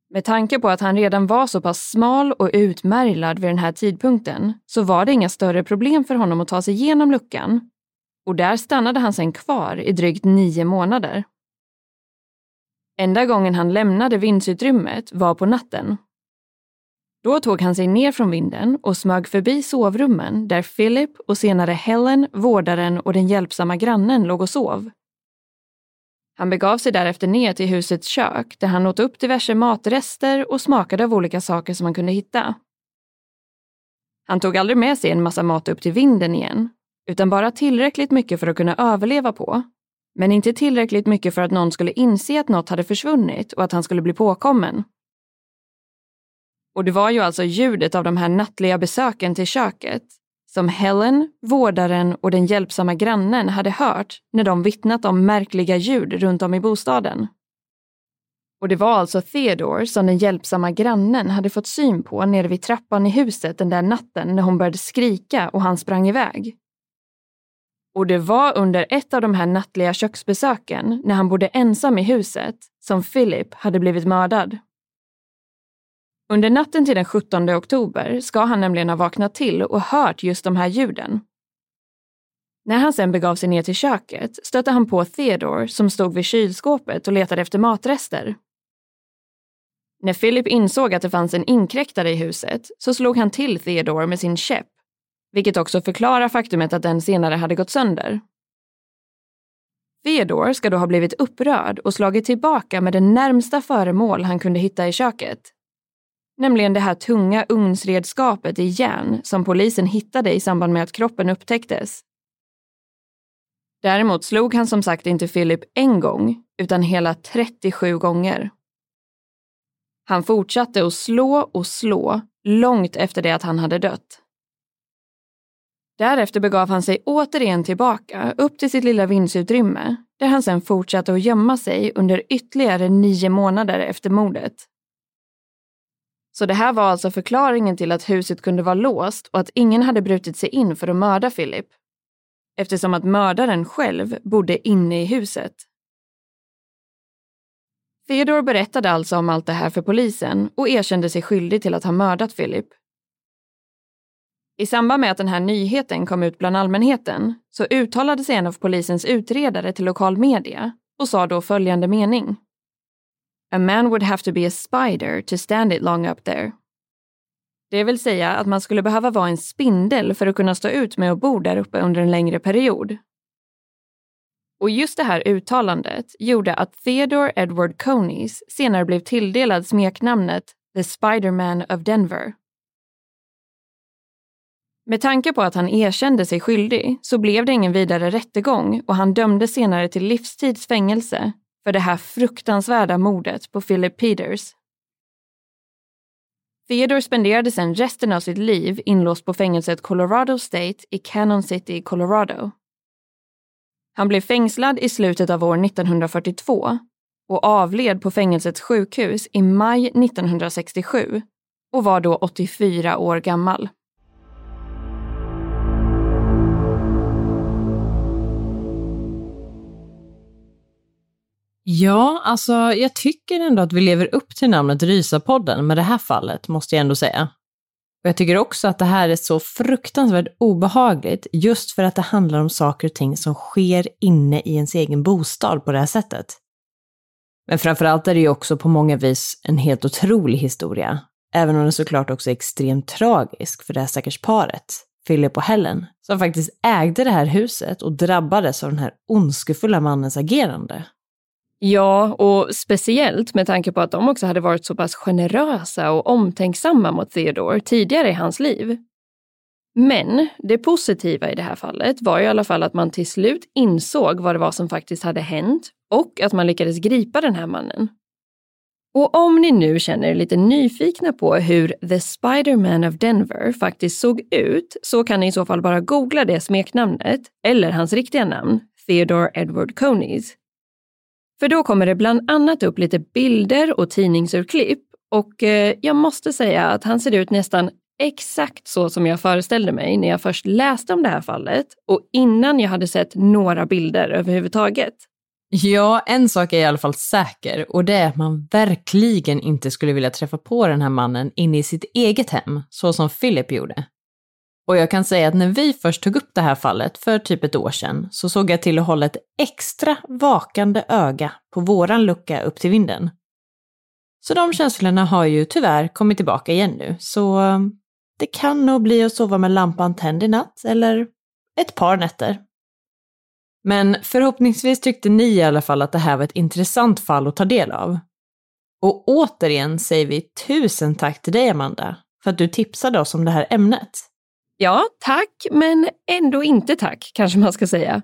Med 0.10 0.26
tanke 0.26 0.60
på 0.60 0.70
att 0.70 0.82
han 0.82 0.96
redan 0.96 1.28
var 1.28 1.48
så 1.48 1.62
pass 1.62 1.90
smal 1.90 2.32
och 2.32 2.50
utmärglad 2.54 3.40
vid 3.40 3.50
den 3.50 3.58
här 3.58 3.72
tidpunkten 3.72 4.54
så 4.66 4.84
var 4.84 5.06
det 5.06 5.12
inga 5.12 5.30
större 5.30 5.64
problem 5.64 6.04
för 6.04 6.16
honom 6.16 6.42
att 6.42 6.48
ta 6.48 6.62
sig 6.62 6.74
igenom 6.74 7.12
luckan. 7.12 7.70
Och 8.26 8.36
där 8.36 8.58
stannade 8.58 9.00
han 9.00 9.14
sen 9.14 9.32
kvar 9.32 9.78
i 9.78 9.92
drygt 9.92 10.26
nio 10.26 10.66
månader. 10.66 11.24
Enda 12.98 13.26
gången 13.26 13.56
han 13.56 13.74
lämnade 13.74 14.18
vindsutrymmet 14.18 15.12
var 15.14 15.36
på 15.36 15.46
natten 15.46 15.98
då 17.26 17.40
tog 17.40 17.62
han 17.62 17.76
sig 17.76 17.88
ner 17.88 18.12
från 18.12 18.32
vinden 18.32 18.80
och 18.82 18.98
smög 18.98 19.28
förbi 19.28 19.64
sovrummen 19.64 20.48
där 20.48 20.62
Philip 20.62 21.20
och 21.28 21.38
senare 21.38 21.72
Helen, 21.72 22.28
vårdaren 22.34 23.00
och 23.00 23.14
den 23.14 23.28
hjälpsamma 23.28 23.76
grannen 23.76 24.24
låg 24.24 24.42
och 24.42 24.50
sov. 24.50 24.90
Han 26.38 26.50
begav 26.50 26.78
sig 26.78 26.92
därefter 26.92 27.28
ner 27.28 27.54
till 27.54 27.68
husets 27.68 28.08
kök 28.08 28.60
där 28.60 28.68
han 28.68 28.86
åt 28.86 29.00
upp 29.00 29.20
diverse 29.20 29.56
matrester 29.56 30.52
och 30.52 30.62
smakade 30.62 31.04
av 31.04 31.14
olika 31.14 31.42
saker 31.42 31.74
som 31.74 31.86
han 31.86 31.94
kunde 31.94 32.12
hitta. 32.12 32.56
Han 34.28 34.40
tog 34.40 34.58
aldrig 34.58 34.78
med 34.78 34.98
sig 34.98 35.12
en 35.12 35.24
massa 35.24 35.44
mat 35.44 35.68
upp 35.68 35.82
till 35.82 35.92
vinden 35.92 36.36
igen, 36.36 36.70
utan 37.10 37.30
bara 37.30 37.52
tillräckligt 37.52 38.12
mycket 38.12 38.40
för 38.40 38.48
att 38.48 38.58
kunna 38.58 38.76
överleva 38.76 39.34
på. 39.34 39.64
Men 40.16 40.32
inte 40.32 40.54
tillräckligt 40.54 41.08
mycket 41.08 41.36
för 41.36 41.42
att 41.42 41.52
någon 41.52 41.72
skulle 41.72 41.92
inse 41.92 42.40
att 42.40 42.50
något 42.50 42.70
hade 42.70 42.84
försvunnit 42.84 43.54
och 43.54 43.64
att 43.64 43.72
han 43.72 43.84
skulle 43.84 44.02
bli 44.02 44.14
påkommen. 44.14 44.84
Och 46.76 46.86
det 46.86 46.92
var 46.92 47.10
ju 47.10 47.20
alltså 47.20 47.44
ljudet 47.44 47.96
av 47.96 48.04
de 48.04 48.18
här 48.18 48.30
nattliga 48.30 48.78
besöken 48.78 49.36
till 49.36 49.48
köket 49.48 50.04
som 50.56 50.70
Helen, 50.70 51.32
vårdaren 51.42 52.16
och 52.16 52.32
den 52.32 52.46
hjälpsamma 52.46 52.94
grannen 52.94 53.50
hade 53.50 53.70
hört 53.70 54.20
när 54.34 54.44
de 54.44 54.64
vittnat 54.64 55.06
om 55.06 55.26
märkliga 55.26 55.78
ljud 55.78 56.14
runt 56.14 56.42
om 56.42 56.54
i 56.54 56.60
bostaden. 56.60 57.28
Och 58.62 58.68
det 58.68 58.76
var 58.76 58.94
alltså 58.94 59.22
Theodore 59.22 59.88
som 59.88 60.06
den 60.06 60.18
hjälpsamma 60.18 60.72
grannen 60.72 61.30
hade 61.30 61.50
fått 61.50 61.68
syn 61.68 62.04
på 62.04 62.26
nere 62.26 62.48
vid 62.48 62.62
trappan 62.62 63.06
i 63.06 63.10
huset 63.10 63.58
den 63.58 63.70
där 63.70 63.82
natten 63.82 64.36
när 64.36 64.44
hon 64.44 64.58
började 64.58 64.78
skrika 64.78 65.50
och 65.50 65.62
han 65.62 65.78
sprang 65.78 66.08
iväg. 66.08 66.56
Och 67.96 68.08
det 68.08 68.18
var 68.18 68.58
under 68.58 68.86
ett 68.90 69.14
av 69.14 69.22
de 69.22 69.34
här 69.34 69.46
nattliga 69.46 69.94
köksbesöken, 69.94 71.02
när 71.06 71.16
han 71.16 71.30
bodde 71.30 71.48
ensam 71.48 71.98
i 71.98 72.04
huset, 72.04 72.56
som 72.80 73.04
Philip 73.04 73.54
hade 73.54 73.80
blivit 73.80 74.06
mördad. 74.06 74.58
Under 76.34 76.50
natten 76.50 76.86
till 76.86 76.96
den 76.96 77.06
17 77.06 77.50
oktober 77.50 78.20
ska 78.20 78.40
han 78.40 78.62
nämligen 78.62 78.90
ha 78.90 78.96
vaknat 78.96 79.34
till 79.34 79.64
och 79.64 79.82
hört 79.82 80.24
just 80.24 80.44
de 80.44 80.56
här 80.56 80.68
ljuden. 80.68 81.22
När 82.66 82.78
han 82.78 82.94
sen 82.94 83.12
begav 83.12 83.36
sig 83.36 83.50
ner 83.50 83.64
till 83.64 83.76
köket 83.76 84.46
stötte 84.46 84.72
han 84.72 84.90
på 84.90 85.06
Theodore 85.06 85.68
som 85.68 85.90
stod 85.90 86.14
vid 86.14 86.26
kylskåpet 86.26 87.08
och 87.08 87.14
letade 87.14 87.42
efter 87.42 87.60
matrester. 87.60 88.36
När 90.04 90.14
Philip 90.14 90.48
insåg 90.48 90.94
att 90.94 91.02
det 91.02 91.10
fanns 91.10 91.34
en 91.34 91.46
inkräktare 91.46 92.12
i 92.12 92.16
huset 92.16 92.68
så 92.78 92.94
slog 92.94 93.18
han 93.18 93.32
till 93.32 93.60
Theodore 93.60 94.08
med 94.08 94.20
sin 94.20 94.38
käpp, 94.38 94.68
vilket 95.32 95.58
också 95.58 95.82
förklarar 95.82 96.30
faktumet 96.30 96.74
att 96.74 96.84
den 96.84 97.02
senare 97.02 97.36
hade 97.36 97.56
gått 97.56 97.70
sönder. 97.70 98.20
Theodore 100.04 100.54
ska 100.54 100.70
då 100.70 100.78
ha 100.78 100.88
blivit 100.88 101.14
upprörd 101.14 101.80
och 101.80 101.94
slagit 101.94 102.26
tillbaka 102.26 102.82
med 102.82 102.94
det 102.94 103.00
närmsta 103.00 103.62
föremål 103.62 104.24
han 104.24 104.40
kunde 104.40 104.60
hitta 104.60 104.88
i 104.88 104.92
köket. 104.92 105.55
Nämligen 106.38 106.74
det 106.74 106.80
här 106.80 106.96
tunga 106.96 107.46
ugnsredskapet 107.50 108.60
i 108.60 108.64
järn 108.64 109.22
som 109.24 109.46
polisen 109.46 109.86
hittade 109.86 110.34
i 110.34 110.40
samband 110.40 110.74
med 110.74 110.84
att 110.84 110.92
kroppen 110.92 111.30
upptäcktes. 111.30 112.02
Däremot 113.82 114.24
slog 114.24 114.54
han 114.54 114.68
som 114.68 114.84
sagt 114.84 115.08
inte 115.08 115.28
Philip 115.28 115.64
en 115.74 116.00
gång, 116.00 116.44
utan 116.62 116.82
hela 116.82 117.14
37 117.14 117.98
gånger. 117.98 118.50
Han 120.06 120.24
fortsatte 120.24 120.86
att 120.86 120.94
slå 120.94 121.50
och 121.54 121.68
slå 121.68 122.22
långt 122.44 122.96
efter 122.96 123.22
det 123.22 123.32
att 123.32 123.44
han 123.44 123.60
hade 123.60 123.80
dött. 123.80 124.22
Därefter 125.98 126.40
begav 126.40 126.70
han 126.70 126.82
sig 126.82 127.04
återigen 127.06 127.64
tillbaka 127.64 128.34
upp 128.38 128.58
till 128.58 128.72
sitt 128.72 128.84
lilla 128.84 129.06
vindsutrymme 129.06 129.96
där 130.20 130.28
han 130.28 130.44
sedan 130.44 130.62
fortsatte 130.62 131.14
att 131.14 131.22
gömma 131.22 131.58
sig 131.58 131.92
under 131.96 132.22
ytterligare 132.30 132.90
nio 132.90 133.30
månader 133.30 133.80
efter 133.80 134.10
mordet. 134.10 134.54
Så 136.38 136.46
det 136.46 136.54
här 136.54 136.74
var 136.74 136.84
alltså 136.84 137.12
förklaringen 137.12 137.78
till 137.78 137.92
att 137.92 138.10
huset 138.10 138.42
kunde 138.42 138.64
vara 138.64 138.76
låst 138.76 139.28
och 139.28 139.40
att 139.40 139.50
ingen 139.54 139.82
hade 139.82 140.02
brutit 140.02 140.38
sig 140.38 140.50
in 140.50 140.76
för 140.76 140.88
att 140.88 140.96
mörda 140.96 141.32
Philip. 141.32 141.66
Eftersom 142.58 142.94
att 142.94 143.04
mördaren 143.04 143.66
själv 143.66 144.18
bodde 144.24 144.68
inne 144.68 145.02
i 145.02 145.06
huset. 145.06 145.54
Theodore 148.08 148.44
berättade 148.44 148.92
alltså 148.92 149.18
om 149.18 149.30
allt 149.30 149.46
det 149.46 149.54
här 149.54 149.70
för 149.70 149.82
polisen 149.82 150.50
och 150.56 150.70
erkände 150.70 151.10
sig 151.10 151.22
skyldig 151.22 151.62
till 151.62 151.74
att 151.74 151.84
ha 151.84 151.92
mördat 151.92 152.36
Philip. 152.36 152.68
I 154.58 154.66
samband 154.66 155.02
med 155.02 155.12
att 155.12 155.18
den 155.18 155.28
här 155.28 155.40
nyheten 155.40 156.06
kom 156.06 156.24
ut 156.24 156.38
bland 156.38 156.58
allmänheten 156.58 157.34
så 157.50 157.66
uttalade 157.70 158.24
sig 158.24 158.36
en 158.36 158.48
av 158.48 158.60
polisens 158.60 159.06
utredare 159.06 159.74
till 159.74 159.86
lokal 159.86 160.18
media 160.18 160.78
och 161.00 161.08
sa 161.10 161.28
då 161.28 161.42
följande 161.42 161.88
mening. 161.88 162.38
A 163.52 163.60
man 163.60 163.86
would 163.86 164.04
have 164.04 164.24
to 164.24 164.32
be 164.32 164.46
a 164.46 164.52
spider 164.52 165.22
to 165.22 165.38
stand 165.38 165.74
it 165.74 165.82
long 165.82 166.08
up 166.08 166.24
there. 166.24 166.52
Det 167.72 167.84
vill 167.84 168.00
säga 168.00 168.36
att 168.36 168.48
man 168.48 168.62
skulle 168.62 168.82
behöva 168.82 169.12
vara 169.12 169.30
en 169.30 169.38
spindel 169.38 170.14
för 170.14 170.28
att 170.28 170.36
kunna 170.36 170.56
stå 170.56 170.70
ut 170.70 170.98
med 170.98 171.12
att 171.12 171.20
bo 171.20 171.40
där 171.40 171.58
uppe 171.58 171.80
under 171.80 172.02
en 172.02 172.12
längre 172.12 172.40
period. 172.40 172.98
Och 174.60 174.70
just 174.70 174.98
det 174.98 175.04
här 175.04 175.28
uttalandet 175.28 176.06
gjorde 176.20 176.54
att 176.54 176.74
Theodore 176.74 177.32
Edward 177.36 177.82
Coneys 177.82 178.44
senare 178.48 178.86
blev 178.86 179.00
tilldelad 179.00 179.68
smeknamnet 179.68 180.44
The 180.76 180.84
Spiderman 180.84 181.62
of 181.62 181.82
Denver. 181.82 182.34
Med 184.86 185.02
tanke 185.02 185.34
på 185.34 185.42
att 185.42 185.56
han 185.56 185.70
erkände 185.70 186.26
sig 186.26 186.40
skyldig 186.40 187.00
så 187.02 187.18
blev 187.18 187.46
det 187.46 187.52
ingen 187.52 187.72
vidare 187.72 188.10
rättegång 188.10 188.82
och 188.88 188.96
han 188.96 189.14
dömdes 189.14 189.54
senare 189.54 189.88
till 189.88 190.04
livstids 190.04 190.68
fängelse 190.68 191.34
för 191.66 191.72
det 191.72 191.80
här 191.80 191.98
fruktansvärda 191.98 192.98
mordet 192.98 193.52
på 193.52 193.62
Philip 193.62 193.98
Peters. 193.98 194.56
Theodore 196.68 197.02
spenderade 197.02 197.52
sedan 197.52 197.76
resten 197.76 198.12
av 198.12 198.20
sitt 198.20 198.38
liv 198.38 198.82
inlåst 198.86 199.26
på 199.26 199.34
fängelset 199.34 199.82
Colorado 199.82 200.40
State 200.40 200.86
i 200.90 200.98
Cannon 200.98 201.44
City, 201.44 201.82
Colorado. 201.82 202.52
Han 203.94 204.08
blev 204.08 204.22
fängslad 204.22 204.80
i 204.80 204.90
slutet 204.90 205.30
av 205.30 205.44
år 205.44 205.66
1942 205.66 206.80
och 207.30 207.44
avled 207.44 208.02
på 208.02 208.12
fängelsets 208.12 208.62
sjukhus 208.62 209.28
i 209.32 209.42
maj 209.42 209.88
1967 209.88 211.22
och 211.72 211.84
var 211.84 212.00
då 212.00 212.16
84 212.16 212.98
år 212.98 213.20
gammal. 213.20 213.70
Ja, 221.68 222.22
alltså 222.24 222.54
jag 222.54 222.94
tycker 222.96 223.40
ändå 223.40 223.62
att 223.62 223.74
vi 223.74 223.82
lever 223.82 224.16
upp 224.16 224.36
till 224.36 224.50
namnet 224.50 224.84
Rysapodden 224.84 225.68
med 225.68 225.78
det 225.78 225.84
här 225.84 225.98
fallet, 225.98 226.48
måste 226.48 226.76
jag 226.76 226.82
ändå 226.82 226.96
säga. 226.96 227.22
Och 228.04 228.10
jag 228.10 228.18
tycker 228.18 228.38
också 228.38 228.68
att 228.68 228.80
det 228.80 228.86
här 228.86 229.10
är 229.10 229.16
så 229.16 229.40
fruktansvärt 229.40 230.36
obehagligt 230.40 231.28
just 231.34 231.72
för 231.72 231.84
att 231.84 231.96
det 231.96 232.02
handlar 232.02 232.40
om 232.40 232.50
saker 232.50 232.88
och 232.88 232.94
ting 232.94 233.18
som 233.18 233.34
sker 233.34 233.88
inne 234.02 234.40
i 234.40 234.56
ens 234.56 234.76
egen 234.76 235.04
bostad 235.04 235.66
på 235.66 235.72
det 235.72 235.80
här 235.80 235.86
sättet. 235.86 236.38
Men 237.48 237.60
framförallt 237.60 238.08
är 238.08 238.14
det 238.14 238.20
ju 238.20 238.30
också 238.30 238.58
på 238.58 238.68
många 238.68 238.98
vis 238.98 239.40
en 239.44 239.58
helt 239.58 239.86
otrolig 239.86 240.38
historia, 240.38 241.00
även 241.34 241.56
om 241.56 241.64
den 241.64 241.72
såklart 241.72 242.10
också 242.10 242.30
är 242.30 242.34
extremt 242.34 242.88
tragisk 242.88 243.64
för 243.64 243.74
det 243.74 243.80
här 243.80 243.88
stackars 243.88 244.22
paret, 244.22 244.76
Philip 245.08 245.38
och 245.38 245.44
Helen, 245.44 245.86
som 246.02 246.20
faktiskt 246.20 246.50
ägde 246.68 247.04
det 247.04 247.12
här 247.12 247.26
huset 247.26 247.82
och 247.82 247.98
drabbades 247.98 248.64
av 248.64 248.70
den 248.70 248.80
här 248.80 248.94
ondskefulla 249.08 249.80
mannens 249.80 250.18
agerande. 250.18 250.86
Ja, 251.60 252.14
och 252.14 252.56
speciellt 252.56 253.34
med 253.34 253.48
tanke 253.48 253.72
på 253.72 253.82
att 253.82 253.92
de 253.92 254.10
också 254.10 254.26
hade 254.26 254.40
varit 254.40 254.66
så 254.66 254.76
pass 254.76 254.96
generösa 254.96 255.92
och 255.92 256.08
omtänksamma 256.08 256.92
mot 256.92 257.12
Theodore 257.12 257.60
tidigare 257.60 258.10
i 258.10 258.14
hans 258.14 258.40
liv. 258.40 258.78
Men 259.76 260.28
det 260.38 260.58
positiva 260.58 261.32
i 261.32 261.36
det 261.36 261.42
här 261.42 261.56
fallet 261.56 261.98
var 262.02 262.20
i 262.20 262.28
alla 262.28 262.44
fall 262.44 262.64
att 262.64 262.74
man 262.74 262.92
till 262.92 263.08
slut 263.08 263.52
insåg 263.56 264.20
vad 264.20 264.36
det 264.36 264.40
var 264.40 264.52
som 264.52 264.70
faktiskt 264.70 265.04
hade 265.04 265.22
hänt 265.22 265.70
och 265.92 266.22
att 266.22 266.34
man 266.34 266.48
lyckades 266.48 266.80
gripa 266.80 267.22
den 267.22 267.36
här 267.36 267.48
mannen. 267.48 267.90
Och 268.94 269.16
om 269.16 269.42
ni 269.42 269.52
nu 269.52 269.80
känner 269.80 270.08
er 270.08 270.16
lite 270.16 270.38
nyfikna 270.38 271.14
på 271.14 271.36
hur 271.36 271.68
The 271.68 272.00
Spider-Man 272.00 272.84
of 272.84 272.96
Denver 272.96 273.52
faktiskt 273.52 274.00
såg 274.00 274.22
ut 274.32 274.78
så 274.82 275.04
kan 275.04 275.20
ni 275.20 275.28
i 275.28 275.32
så 275.32 275.46
fall 275.46 275.62
bara 275.62 275.82
googla 275.82 276.26
det 276.26 276.42
smeknamnet, 276.42 277.22
eller 277.48 277.72
hans 277.72 277.94
riktiga 277.94 278.26
namn, 278.26 278.60
Theodore 278.88 279.30
Edward 279.34 279.76
Coneys, 279.76 280.34
för 281.40 281.48
då 281.48 281.64
kommer 281.64 281.86
det 281.86 281.96
bland 281.96 282.32
annat 282.32 282.64
upp 282.64 282.80
lite 282.80 283.00
bilder 283.00 283.80
och 283.80 283.90
tidningsurklipp 283.90 284.80
och 285.12 285.44
eh, 285.44 285.76
jag 285.82 285.96
måste 285.96 286.34
säga 286.34 286.66
att 286.66 286.84
han 286.84 287.00
ser 287.00 287.12
ut 287.12 287.30
nästan 287.30 287.70
exakt 288.00 288.68
så 288.68 288.90
som 288.90 289.08
jag 289.08 289.20
föreställde 289.20 289.72
mig 289.72 289.98
när 289.98 290.08
jag 290.08 290.22
först 290.22 290.46
läste 290.46 290.94
om 290.94 291.04
det 291.04 291.10
här 291.10 291.22
fallet 291.22 291.66
och 291.88 292.02
innan 292.14 292.60
jag 292.60 292.70
hade 292.70 292.88
sett 292.88 293.16
några 293.16 293.66
bilder 293.66 294.10
överhuvudtaget. 294.10 294.94
Ja, 295.50 296.00
en 296.00 296.30
sak 296.30 296.54
är 296.54 296.58
i 296.58 296.66
alla 296.66 296.78
fall 296.78 296.94
säker 296.94 297.66
och 297.76 297.86
det 297.86 297.94
är 297.94 298.08
att 298.08 298.16
man 298.16 298.48
verkligen 298.52 299.40
inte 299.40 299.72
skulle 299.72 299.94
vilja 299.94 300.10
träffa 300.10 300.38
på 300.38 300.68
den 300.68 300.82
här 300.82 300.90
mannen 300.90 301.32
inne 301.36 301.58
i 301.58 301.64
sitt 301.64 301.86
eget 301.94 302.30
hem, 302.30 302.62
så 302.70 302.94
som 302.94 303.10
Philip 303.10 303.52
gjorde. 303.52 303.86
Och 304.68 304.78
jag 304.78 304.92
kan 304.92 305.04
säga 305.04 305.28
att 305.28 305.34
när 305.34 305.48
vi 305.48 305.74
först 305.74 306.04
tog 306.04 306.16
upp 306.16 306.30
det 306.34 306.42
här 306.42 306.56
fallet 306.56 306.98
för 306.98 307.20
typ 307.20 307.44
ett 307.44 307.56
år 307.56 307.72
sedan 307.72 308.08
så 308.12 308.30
såg 308.30 308.50
jag 308.50 308.62
till 308.62 308.80
att 308.80 308.86
hålla 308.86 309.06
ett 309.06 309.18
extra 309.40 309.98
vakande 310.08 310.84
öga 310.88 311.32
på 311.54 311.62
våran 311.62 312.06
lucka 312.06 312.42
upp 312.42 312.56
till 312.56 312.72
vinden. 312.72 313.10
Så 314.28 314.34
de 314.34 314.54
känslorna 314.54 315.06
har 315.06 315.26
ju 315.26 315.46
tyvärr 315.46 315.88
kommit 315.88 316.18
tillbaka 316.18 316.52
igen 316.52 316.72
nu, 316.72 316.96
så 317.00 317.40
um, 317.40 317.80
det 318.20 318.26
kan 318.26 318.66
nog 318.66 318.82
bli 318.82 319.04
att 319.04 319.14
sova 319.14 319.38
med 319.38 319.52
lampan 319.52 319.96
tänd 319.96 320.24
i 320.24 320.28
natt, 320.28 320.66
eller 320.66 321.08
ett 321.62 321.76
par 321.76 321.98
nätter. 321.98 322.42
Men 323.64 323.98
förhoppningsvis 324.02 324.82
tyckte 324.82 325.10
ni 325.10 325.24
i 325.24 325.44
alla 325.44 325.62
fall 325.62 325.82
att 325.82 325.92
det 325.92 325.98
här 325.98 326.18
var 326.18 326.24
ett 326.24 326.32
intressant 326.32 327.00
fall 327.00 327.28
att 327.28 327.36
ta 327.36 327.46
del 327.46 327.72
av. 327.72 328.00
Och 328.82 329.08
återigen 329.08 329.80
säger 329.80 330.06
vi 330.06 330.22
tusen 330.48 330.96
tack 330.96 331.22
till 331.22 331.34
dig 331.34 331.50
Amanda, 331.50 331.98
för 332.24 332.32
att 332.32 332.38
du 332.38 332.48
tipsade 332.48 333.00
oss 333.00 333.14
om 333.14 333.26
det 333.26 333.32
här 333.32 333.48
ämnet. 333.50 333.90
Ja, 334.58 334.84
tack, 335.06 335.48
men 335.52 335.90
ändå 336.12 336.44
inte 336.44 336.76
tack, 336.76 337.12
kanske 337.14 337.40
man 337.40 337.54
ska 337.54 337.68
säga. 337.68 338.02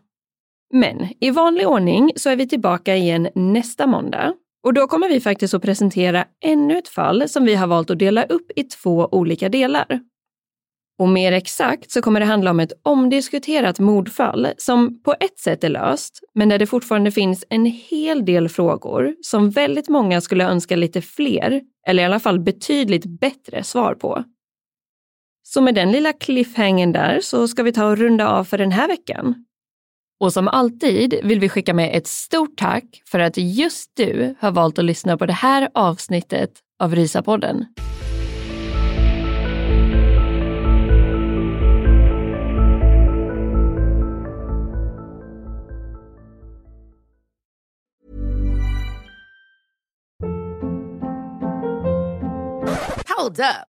Men 0.73 1.07
i 1.19 1.29
vanlig 1.29 1.67
ordning 1.67 2.11
så 2.15 2.29
är 2.29 2.35
vi 2.35 2.47
tillbaka 2.47 2.95
igen 2.95 3.29
nästa 3.35 3.87
måndag. 3.87 4.33
Och 4.63 4.73
då 4.73 4.87
kommer 4.87 5.09
vi 5.09 5.19
faktiskt 5.19 5.53
att 5.53 5.61
presentera 5.61 6.25
ännu 6.45 6.77
ett 6.77 6.87
fall 6.87 7.29
som 7.29 7.45
vi 7.45 7.55
har 7.55 7.67
valt 7.67 7.89
att 7.89 7.99
dela 7.99 8.23
upp 8.23 8.51
i 8.55 8.63
två 8.63 9.09
olika 9.11 9.49
delar. 9.49 9.99
Och 10.99 11.09
mer 11.09 11.31
exakt 11.31 11.91
så 11.91 12.01
kommer 12.01 12.19
det 12.19 12.25
handla 12.25 12.51
om 12.51 12.59
ett 12.59 12.73
omdiskuterat 12.83 13.79
mordfall 13.79 14.47
som 14.57 15.03
på 15.03 15.15
ett 15.19 15.39
sätt 15.39 15.63
är 15.63 15.69
löst, 15.69 16.19
men 16.35 16.49
där 16.49 16.59
det 16.59 16.67
fortfarande 16.67 17.11
finns 17.11 17.45
en 17.49 17.65
hel 17.65 18.25
del 18.25 18.49
frågor 18.49 19.15
som 19.21 19.49
väldigt 19.49 19.89
många 19.89 20.21
skulle 20.21 20.45
önska 20.45 20.75
lite 20.75 21.01
fler, 21.01 21.61
eller 21.87 22.03
i 22.03 22.05
alla 22.05 22.19
fall 22.19 22.39
betydligt 22.39 23.05
bättre 23.05 23.63
svar 23.63 23.95
på. 23.95 24.23
Så 25.43 25.62
med 25.62 25.75
den 25.75 25.91
lilla 25.91 26.13
cliffhangen 26.13 26.91
där 26.91 27.19
så 27.21 27.47
ska 27.47 27.63
vi 27.63 27.71
ta 27.71 27.86
och 27.86 27.97
runda 27.97 28.30
av 28.30 28.43
för 28.43 28.58
den 28.58 28.71
här 28.71 28.88
veckan. 28.88 29.45
Och 30.19 30.34
som 30.34 30.47
alltid 30.47 31.19
vill 31.23 31.39
vi 31.39 31.49
skicka 31.49 31.73
med 31.73 31.97
ett 31.97 32.08
stort 32.08 32.58
tack 32.58 33.01
för 33.06 33.19
att 33.19 33.38
just 33.38 33.91
du 33.93 34.36
har 34.39 34.51
valt 34.51 34.80
att 34.80 34.86
lyssna 34.86 35.17
på 35.17 35.25
det 35.25 35.34
här 35.34 35.69
avsnittet 35.73 36.51
av 36.80 36.95
Rysapodden. 36.95 37.65
Hold 53.17 53.39
up. 53.39 53.70